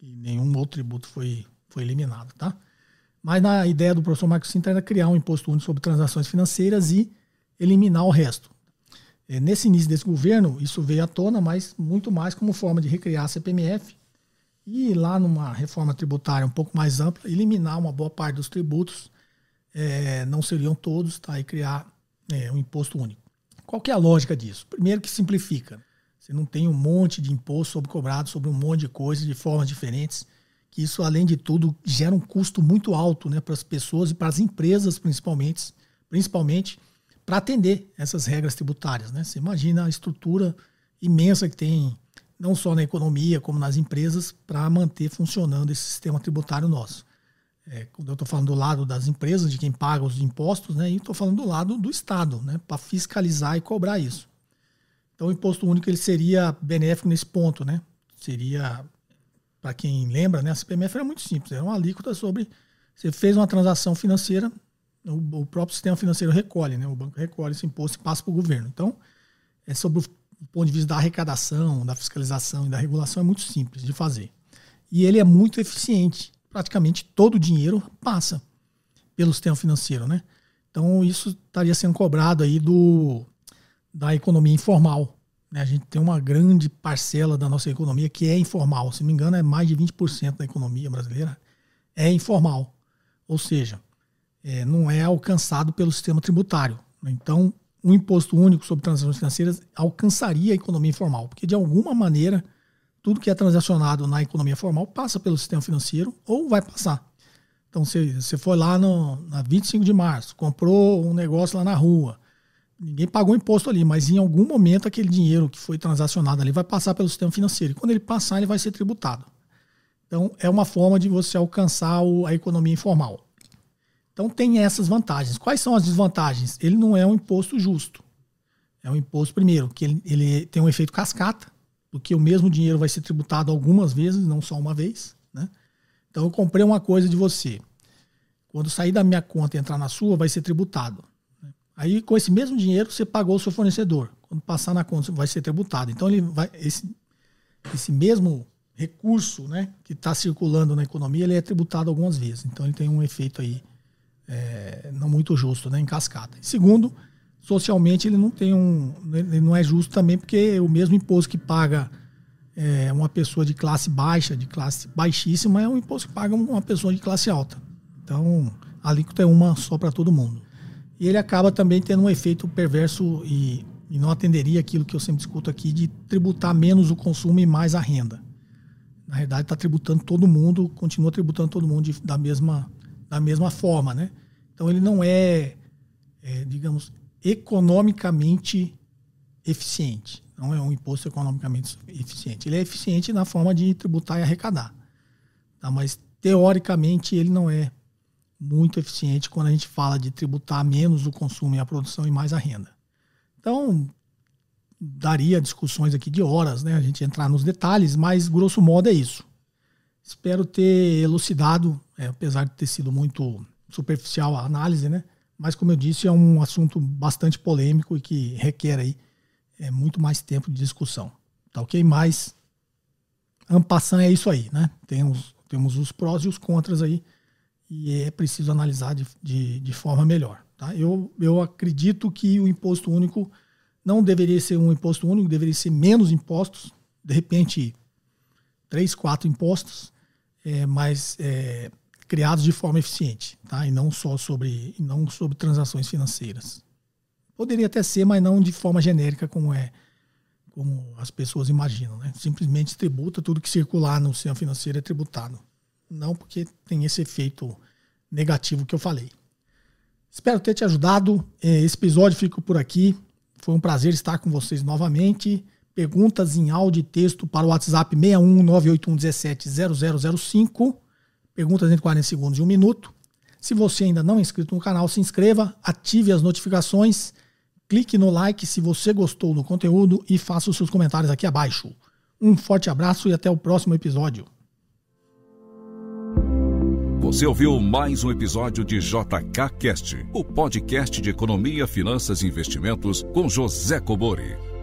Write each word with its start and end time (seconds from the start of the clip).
e 0.00 0.14
nenhum 0.16 0.46
outro 0.56 0.72
tributo 0.72 1.06
foi, 1.08 1.46
foi 1.68 1.82
eliminado, 1.82 2.32
tá? 2.34 2.56
Mas 3.22 3.42
na 3.42 3.66
ideia 3.66 3.94
do 3.94 4.02
professor 4.02 4.26
Marcos 4.26 4.50
Sintra 4.50 4.72
era 4.72 4.82
criar 4.82 5.08
um 5.08 5.16
imposto 5.16 5.50
único 5.50 5.64
sobre 5.64 5.80
transações 5.80 6.26
financeiras 6.26 6.90
e 6.92 7.10
eliminar 7.58 8.04
o 8.04 8.10
resto. 8.10 8.50
É, 9.26 9.40
nesse 9.40 9.68
início 9.68 9.88
desse 9.88 10.04
governo, 10.04 10.58
isso 10.60 10.82
veio 10.82 11.02
à 11.02 11.06
tona, 11.06 11.40
mas 11.40 11.74
muito 11.78 12.12
mais 12.12 12.34
como 12.34 12.52
forma 12.52 12.80
de 12.80 12.88
recriar 12.88 13.24
a 13.24 13.28
CPMF 13.28 13.96
e 14.66 14.92
lá 14.92 15.18
numa 15.18 15.52
reforma 15.52 15.94
tributária 15.94 16.46
um 16.46 16.50
pouco 16.50 16.76
mais 16.76 17.00
ampla, 17.00 17.30
eliminar 17.30 17.78
uma 17.78 17.92
boa 17.92 18.10
parte 18.10 18.36
dos 18.36 18.48
tributos, 18.48 19.10
é, 19.74 20.24
não 20.26 20.42
seriam 20.42 20.74
todos, 20.74 21.18
tá? 21.18 21.38
e 21.40 21.44
criar 21.44 21.90
é, 22.30 22.52
um 22.52 22.58
imposto 22.58 22.98
único. 22.98 23.23
Qual 23.66 23.80
que 23.80 23.90
é 23.90 23.94
a 23.94 23.98
lógica 23.98 24.36
disso? 24.36 24.66
Primeiro 24.68 25.00
que 25.00 25.10
simplifica. 25.10 25.82
Você 26.18 26.32
não 26.32 26.46
tem 26.46 26.66
um 26.66 26.72
monte 26.72 27.20
de 27.20 27.32
imposto 27.32 27.74
sobre 27.74 27.90
cobrado 27.90 28.28
sobre 28.30 28.48
um 28.48 28.52
monte 28.52 28.80
de 28.80 28.88
coisas 28.88 29.26
de 29.26 29.34
formas 29.34 29.68
diferentes, 29.68 30.26
que 30.70 30.82
isso, 30.82 31.02
além 31.02 31.26
de 31.26 31.36
tudo, 31.36 31.76
gera 31.84 32.14
um 32.14 32.20
custo 32.20 32.62
muito 32.62 32.94
alto 32.94 33.28
né, 33.28 33.40
para 33.40 33.52
as 33.54 33.62
pessoas 33.62 34.10
e 34.10 34.14
para 34.14 34.28
as 34.28 34.38
empresas, 34.38 34.98
principalmente, 34.98 35.74
principalmente 36.08 36.78
para 37.24 37.36
atender 37.36 37.92
essas 37.96 38.26
regras 38.26 38.54
tributárias. 38.54 39.12
Né? 39.12 39.22
Você 39.22 39.38
imagina 39.38 39.84
a 39.84 39.88
estrutura 39.88 40.56
imensa 41.00 41.48
que 41.48 41.56
tem, 41.56 41.96
não 42.38 42.54
só 42.54 42.74
na 42.74 42.82
economia, 42.82 43.40
como 43.40 43.58
nas 43.58 43.76
empresas, 43.76 44.32
para 44.46 44.68
manter 44.68 45.10
funcionando 45.10 45.70
esse 45.70 45.82
sistema 45.82 46.18
tributário 46.18 46.68
nosso. 46.68 47.04
É, 47.66 47.86
eu 48.06 48.12
estou 48.12 48.26
falando 48.26 48.48
do 48.48 48.54
lado 48.54 48.84
das 48.84 49.08
empresas, 49.08 49.50
de 49.50 49.56
quem 49.56 49.72
paga 49.72 50.04
os 50.04 50.18
impostos, 50.18 50.76
né, 50.76 50.90
e 50.90 50.96
estou 50.96 51.14
falando 51.14 51.36
do 51.36 51.48
lado 51.48 51.78
do 51.78 51.90
Estado, 51.90 52.42
né, 52.42 52.60
para 52.68 52.76
fiscalizar 52.76 53.56
e 53.56 53.60
cobrar 53.60 53.98
isso. 53.98 54.28
Então, 55.14 55.28
o 55.28 55.32
imposto 55.32 55.66
único 55.66 55.88
ele 55.88 55.96
seria 55.96 56.54
benéfico 56.60 57.08
nesse 57.08 57.24
ponto. 57.24 57.64
Né? 57.64 57.80
Seria, 58.20 58.84
para 59.62 59.72
quem 59.72 60.08
lembra, 60.08 60.42
né, 60.42 60.50
a 60.50 60.54
CPMF 60.54 60.96
era 60.96 61.04
muito 61.04 61.22
simples, 61.22 61.52
era 61.52 61.62
uma 61.62 61.74
alíquota 61.74 62.12
sobre. 62.14 62.48
Você 62.94 63.10
fez 63.10 63.36
uma 63.36 63.46
transação 63.46 63.94
financeira, 63.94 64.52
o, 65.04 65.40
o, 65.40 65.46
próprio 65.46 65.74
sistema 65.74 65.96
financeiro 65.96 66.32
recolhe, 66.32 66.76
né? 66.78 66.86
O 66.86 66.96
banco 66.96 67.18
recolhe 67.18 67.52
esse 67.52 67.66
imposto 67.66 67.98
e 67.98 68.00
passa 68.00 68.22
para 68.22 68.30
o 68.30 68.34
governo. 68.34 68.68
Então, 68.68 68.96
é 69.66 69.74
sobre 69.74 69.98
o 69.98 70.04
ponto 70.52 70.66
de 70.66 70.72
vista 70.72 70.88
da 70.88 70.96
arrecadação, 70.96 71.84
da 71.84 71.94
fiscalização 71.94 72.66
e 72.66 72.68
da 72.70 72.78
regulação 72.78 73.22
é 73.22 73.24
muito 73.24 73.42
simples 73.42 73.82
de 73.84 73.92
fazer. 73.92 74.30
E 74.90 75.04
ele 75.04 75.18
é 75.18 75.24
muito 75.24 75.60
eficiente. 75.60 76.32
Praticamente 76.54 77.04
todo 77.04 77.34
o 77.34 77.38
dinheiro 77.38 77.82
passa 78.00 78.40
pelo 79.16 79.32
sistema 79.32 79.56
financeiro, 79.56 80.06
né? 80.06 80.22
Então, 80.70 81.02
isso 81.02 81.30
estaria 81.30 81.74
sendo 81.74 81.92
cobrado 81.94 82.44
aí 82.44 82.60
do, 82.60 83.26
da 83.92 84.14
economia 84.14 84.54
informal. 84.54 85.18
Né? 85.50 85.60
A 85.60 85.64
gente 85.64 85.84
tem 85.86 86.00
uma 86.00 86.20
grande 86.20 86.68
parcela 86.68 87.36
da 87.36 87.48
nossa 87.48 87.68
economia 87.68 88.08
que 88.08 88.28
é 88.28 88.38
informal. 88.38 88.92
Se 88.92 89.00
não 89.02 89.08
me 89.08 89.12
engano, 89.12 89.36
é 89.36 89.42
mais 89.42 89.66
de 89.66 89.76
20% 89.76 90.36
da 90.36 90.44
economia 90.44 90.88
brasileira 90.88 91.36
é 91.96 92.12
informal. 92.12 92.72
Ou 93.26 93.36
seja, 93.36 93.80
é, 94.44 94.64
não 94.64 94.88
é 94.88 95.02
alcançado 95.02 95.72
pelo 95.72 95.90
sistema 95.90 96.20
tributário. 96.20 96.78
Então, 97.04 97.52
o 97.82 97.90
um 97.90 97.94
imposto 97.94 98.36
único 98.36 98.64
sobre 98.64 98.84
transações 98.84 99.16
financeiras 99.16 99.60
alcançaria 99.74 100.52
a 100.52 100.54
economia 100.54 100.90
informal, 100.90 101.28
porque 101.28 101.48
de 101.48 101.54
alguma 101.56 101.92
maneira 101.96 102.44
tudo 103.04 103.20
que 103.20 103.28
é 103.28 103.34
transacionado 103.34 104.06
na 104.06 104.22
economia 104.22 104.56
formal 104.56 104.86
passa 104.86 105.20
pelo 105.20 105.36
sistema 105.36 105.60
financeiro 105.60 106.14
ou 106.26 106.48
vai 106.48 106.62
passar. 106.62 107.06
Então, 107.68 107.84
você, 107.84 108.14
você 108.14 108.38
foi 108.38 108.56
lá 108.56 108.78
no, 108.78 109.16
na 109.28 109.42
25 109.42 109.84
de 109.84 109.92
março, 109.92 110.34
comprou 110.34 111.04
um 111.04 111.12
negócio 111.12 111.58
lá 111.58 111.62
na 111.62 111.74
rua, 111.74 112.18
ninguém 112.80 113.06
pagou 113.06 113.36
imposto 113.36 113.68
ali, 113.68 113.84
mas 113.84 114.08
em 114.08 114.16
algum 114.16 114.46
momento 114.46 114.88
aquele 114.88 115.10
dinheiro 115.10 115.50
que 115.50 115.58
foi 115.58 115.76
transacionado 115.76 116.40
ali 116.40 116.50
vai 116.50 116.64
passar 116.64 116.94
pelo 116.94 117.06
sistema 117.06 117.30
financeiro. 117.30 117.72
E 117.72 117.74
quando 117.74 117.90
ele 117.90 118.00
passar, 118.00 118.38
ele 118.38 118.46
vai 118.46 118.58
ser 118.58 118.72
tributado. 118.72 119.26
Então, 120.06 120.34
é 120.38 120.48
uma 120.48 120.64
forma 120.64 120.98
de 120.98 121.10
você 121.10 121.36
alcançar 121.36 122.00
o, 122.00 122.24
a 122.24 122.32
economia 122.32 122.72
informal. 122.72 123.20
Então 124.14 124.30
tem 124.30 124.60
essas 124.60 124.88
vantagens. 124.88 125.36
Quais 125.36 125.60
são 125.60 125.74
as 125.74 125.84
desvantagens? 125.84 126.56
Ele 126.62 126.76
não 126.76 126.96
é 126.96 127.04
um 127.04 127.14
imposto 127.14 127.58
justo. 127.58 128.02
É 128.82 128.90
um 128.90 128.96
imposto, 128.96 129.34
primeiro, 129.34 129.68
que 129.68 129.84
ele, 129.84 130.02
ele 130.06 130.46
tem 130.46 130.62
um 130.62 130.68
efeito 130.68 130.92
cascata, 130.92 131.48
porque 131.94 132.12
o 132.12 132.18
mesmo 132.18 132.50
dinheiro 132.50 132.76
vai 132.76 132.88
ser 132.88 133.02
tributado 133.02 133.52
algumas 133.52 133.92
vezes, 133.92 134.26
não 134.26 134.42
só 134.42 134.58
uma 134.58 134.74
vez. 134.74 135.14
Né? 135.32 135.48
Então 136.10 136.24
eu 136.24 136.30
comprei 136.30 136.64
uma 136.64 136.80
coisa 136.80 137.08
de 137.08 137.14
você. 137.14 137.60
Quando 138.48 138.68
sair 138.68 138.90
da 138.90 139.04
minha 139.04 139.22
conta 139.22 139.56
e 139.56 139.60
entrar 139.60 139.78
na 139.78 139.88
sua, 139.88 140.16
vai 140.16 140.28
ser 140.28 140.42
tributado. 140.42 141.04
Né? 141.40 141.54
Aí, 141.76 142.02
com 142.02 142.16
esse 142.16 142.32
mesmo 142.32 142.56
dinheiro, 142.56 142.90
você 142.90 143.04
pagou 143.04 143.36
o 143.36 143.38
seu 143.38 143.52
fornecedor. 143.52 144.10
Quando 144.22 144.40
passar 144.40 144.74
na 144.74 144.82
conta, 144.82 145.12
vai 145.12 145.28
ser 145.28 145.40
tributado. 145.40 145.92
Então, 145.92 146.08
ele 146.08 146.20
vai, 146.20 146.50
esse, 146.54 146.92
esse 147.72 147.92
mesmo 147.92 148.44
recurso 148.72 149.46
né, 149.46 149.72
que 149.84 149.92
está 149.92 150.12
circulando 150.16 150.74
na 150.74 150.82
economia, 150.82 151.22
ele 151.22 151.34
é 151.34 151.40
tributado 151.40 151.90
algumas 151.90 152.18
vezes. 152.18 152.44
Então, 152.44 152.66
ele 152.66 152.74
tem 152.74 152.88
um 152.88 153.04
efeito 153.04 153.40
aí 153.40 153.62
é, 154.26 154.90
não 154.92 155.08
muito 155.08 155.36
justo, 155.36 155.70
né, 155.70 155.78
em 155.78 155.86
cascata. 155.86 156.36
Segundo, 156.42 156.92
socialmente 157.44 158.08
ele 158.08 158.16
não 158.16 158.30
tem 158.30 158.54
um, 158.54 158.94
ele 159.12 159.40
não 159.40 159.54
é 159.54 159.62
justo 159.62 159.92
também 159.92 160.16
porque 160.16 160.58
o 160.58 160.68
mesmo 160.68 160.94
imposto 160.94 161.28
que 161.28 161.36
paga 161.36 161.90
é, 162.56 162.90
uma 162.92 163.08
pessoa 163.08 163.44
de 163.44 163.52
classe 163.52 163.90
baixa, 163.90 164.34
de 164.34 164.46
classe 164.46 164.88
baixíssima, 164.88 165.60
é 165.60 165.68
um 165.68 165.76
imposto 165.76 166.08
que 166.08 166.14
paga 166.14 166.34
uma 166.34 166.62
pessoa 166.62 166.94
de 166.94 167.00
classe 167.00 167.28
alta. 167.28 167.56
Então, 168.02 168.50
a 168.82 168.88
alíquota 168.88 169.22
é 169.22 169.26
uma 169.26 169.54
só 169.56 169.76
para 169.76 169.92
todo 169.92 170.10
mundo. 170.10 170.40
E 170.98 171.06
ele 171.06 171.18
acaba 171.18 171.52
também 171.52 171.82
tendo 171.82 172.04
um 172.04 172.08
efeito 172.08 172.48
perverso 172.48 173.22
e, 173.26 173.64
e 173.90 173.98
não 173.98 174.10
atenderia 174.10 174.60
aquilo 174.60 174.84
que 174.84 174.96
eu 174.96 175.00
sempre 175.00 175.18
discuto 175.18 175.50
aqui 175.50 175.72
de 175.72 175.88
tributar 176.08 176.54
menos 176.54 176.90
o 176.90 176.96
consumo 176.96 177.40
e 177.40 177.46
mais 177.46 177.74
a 177.74 177.80
renda. 177.80 178.22
Na 179.06 179.16
verdade, 179.16 179.42
está 179.42 179.56
tributando 179.56 180.02
todo 180.02 180.26
mundo, 180.26 180.68
continua 180.70 181.12
tributando 181.12 181.48
todo 181.48 181.68
mundo 181.68 181.82
de, 181.82 182.00
da 182.02 182.16
mesma 182.16 182.70
da 183.10 183.20
mesma 183.20 183.50
forma, 183.50 183.94
né? 183.94 184.10
Então 184.54 184.68
ele 184.68 184.80
não 184.80 185.04
é, 185.04 185.54
é, 186.22 186.44
digamos, 186.46 186.90
economicamente 187.24 188.74
eficiente. 189.46 190.22
Não 190.36 190.52
é 190.52 190.60
um 190.60 190.70
imposto 190.70 191.08
economicamente 191.08 191.78
eficiente. 191.88 192.48
Ele 192.48 192.56
é 192.56 192.60
eficiente 192.60 193.12
na 193.12 193.24
forma 193.24 193.54
de 193.54 193.72
tributar 193.74 194.18
e 194.18 194.22
arrecadar. 194.22 194.74
tá? 195.58 195.70
mas 195.70 195.98
teoricamente 196.20 197.16
ele 197.16 197.30
não 197.30 197.48
é 197.48 197.70
muito 198.38 198.78
eficiente 198.78 199.30
quando 199.30 199.46
a 199.46 199.50
gente 199.50 199.66
fala 199.66 199.98
de 199.98 200.10
tributar 200.10 200.64
menos 200.64 201.06
o 201.06 201.12
consumo 201.12 201.54
e 201.54 201.58
a 201.58 201.66
produção 201.66 202.06
e 202.06 202.10
mais 202.10 202.32
a 202.32 202.38
renda. 202.38 202.70
Então, 203.38 203.88
daria 204.80 205.40
discussões 205.40 205.94
aqui 205.94 206.10
de 206.10 206.22
horas, 206.22 206.62
né? 206.62 206.74
A 206.74 206.80
gente 206.80 207.04
entrar 207.04 207.28
nos 207.28 207.44
detalhes, 207.44 207.96
mas 207.96 208.28
grosso 208.28 208.60
modo 208.60 208.88
é 208.88 208.92
isso. 208.92 209.24
Espero 210.02 210.44
ter 210.44 211.02
elucidado, 211.02 211.80
é, 211.96 212.06
apesar 212.06 212.44
de 212.44 212.50
ter 212.52 212.66
sido 212.66 212.92
muito 212.92 213.44
superficial 213.70 214.36
a 214.36 214.44
análise, 214.44 214.88
né? 214.88 215.04
Mas 215.38 215.54
como 215.54 215.72
eu 215.72 215.76
disse, 215.76 216.06
é 216.06 216.12
um 216.12 216.40
assunto 216.40 216.80
bastante 216.80 217.38
polêmico 217.38 217.96
e 217.96 218.00
que 218.00 218.34
requer 218.34 218.78
aí 218.78 218.96
é, 219.58 219.70
muito 219.70 220.00
mais 220.00 220.22
tempo 220.22 220.50
de 220.50 220.58
discussão. 220.58 221.12
Tá 221.52 221.60
ok? 221.60 221.82
Mas 221.82 222.34
ampassando 223.48 224.02
é 224.02 224.10
isso 224.10 224.30
aí, 224.30 224.48
né? 224.52 224.70
Temos, 224.86 225.34
temos 225.48 225.76
os 225.76 225.92
prós 225.92 226.24
e 226.24 226.28
os 226.28 226.38
contras 226.38 226.82
aí 226.82 227.02
e 227.68 228.02
é 228.02 228.10
preciso 228.10 228.52
analisar 228.52 228.94
de, 228.94 229.06
de, 229.22 229.60
de 229.60 229.72
forma 229.72 230.04
melhor. 230.04 230.44
Tá? 230.56 230.74
Eu, 230.74 231.12
eu 231.20 231.40
acredito 231.40 232.10
que 232.10 232.38
o 232.38 232.46
imposto 232.46 232.90
único 232.90 233.30
não 233.84 234.02
deveria 234.02 234.40
ser 234.40 234.56
um 234.56 234.72
imposto 234.72 235.06
único, 235.06 235.28
deveria 235.28 235.54
ser 235.54 235.70
menos 235.70 236.10
impostos, 236.10 236.72
de 237.04 237.12
repente 237.12 237.74
três, 238.68 238.94
quatro 238.94 239.28
impostos, 239.28 239.92
é, 240.44 240.66
mas 240.66 241.16
é, 241.20 241.70
criados 242.06 242.44
de 242.44 242.52
forma 242.52 242.78
eficiente, 242.78 243.38
tá? 243.48 243.66
E 243.66 243.70
não 243.70 243.90
só 243.90 244.16
sobre, 244.16 244.74
não 244.78 245.08
sobre 245.08 245.36
transações 245.36 245.88
financeiras. 245.88 246.62
Poderia 247.36 247.66
até 247.66 247.82
ser, 247.82 248.04
mas 248.04 248.22
não 248.22 248.40
de 248.40 248.52
forma 248.52 248.80
genérica 248.80 249.26
como 249.26 249.52
é, 249.52 249.72
como 250.50 250.94
as 250.98 251.10
pessoas 251.10 251.48
imaginam, 251.48 251.98
né? 251.98 252.12
Simplesmente 252.16 252.76
tributa 252.76 253.20
tudo 253.20 253.40
que 253.40 253.50
circular 253.50 254.00
no 254.00 254.14
sistema 254.14 254.36
financeiro 254.36 254.78
é 254.78 254.80
tributado. 254.80 255.40
Não 255.90 256.14
porque 256.14 256.46
tem 256.66 256.84
esse 256.84 257.02
efeito 257.02 257.56
negativo 258.10 258.64
que 258.64 258.74
eu 258.74 258.78
falei. 258.78 259.10
Espero 260.10 260.38
ter 260.38 260.54
te 260.54 260.64
ajudado. 260.64 261.26
É, 261.42 261.60
esse 261.60 261.74
episódio 261.74 262.16
fica 262.16 262.40
por 262.40 262.56
aqui. 262.56 262.96
Foi 263.42 263.54
um 263.54 263.60
prazer 263.60 263.92
estar 263.92 264.18
com 264.18 264.30
vocês 264.30 264.62
novamente. 264.62 265.44
Perguntas 265.74 266.36
em 266.36 266.50
áudio 266.50 266.80
e 266.80 266.84
texto 266.84 267.26
para 267.26 267.44
o 267.44 267.50
WhatsApp 267.50 267.96
61981170005. 267.96 270.76
Perguntas 271.34 271.68
entre 271.70 271.82
40 271.82 272.06
segundos 272.06 272.38
e 272.38 272.42
um 272.42 272.46
minuto. 272.46 272.94
Se 273.40 273.54
você 273.54 273.84
ainda 273.84 274.02
não 274.02 274.18
é 274.18 274.20
inscrito 274.20 274.54
no 274.54 274.60
canal, 274.60 274.86
se 274.88 275.00
inscreva, 275.00 275.54
ative 275.62 276.12
as 276.12 276.22
notificações, 276.22 277.12
clique 277.68 277.98
no 277.98 278.08
like 278.08 278.46
se 278.46 278.60
você 278.60 278.92
gostou 278.92 279.34
do 279.34 279.42
conteúdo 279.42 280.02
e 280.08 280.16
faça 280.16 280.48
os 280.48 280.56
seus 280.56 280.70
comentários 280.70 281.10
aqui 281.10 281.26
abaixo. 281.26 281.74
Um 282.20 282.36
forte 282.36 282.70
abraço 282.70 283.08
e 283.08 283.12
até 283.12 283.28
o 283.28 283.36
próximo 283.36 283.74
episódio. 283.74 284.24
Você 287.00 287.26
ouviu 287.26 287.60
mais 287.60 288.02
um 288.02 288.10
episódio 288.10 288.64
de 288.64 288.78
JK 288.78 289.58
Cast, 289.58 290.06
o 290.12 290.24
podcast 290.24 291.02
de 291.02 291.10
economia, 291.10 291.66
finanças 291.66 292.22
e 292.22 292.26
investimentos 292.26 293.04
com 293.12 293.28
José 293.28 293.78
Cobori. 293.78 294.53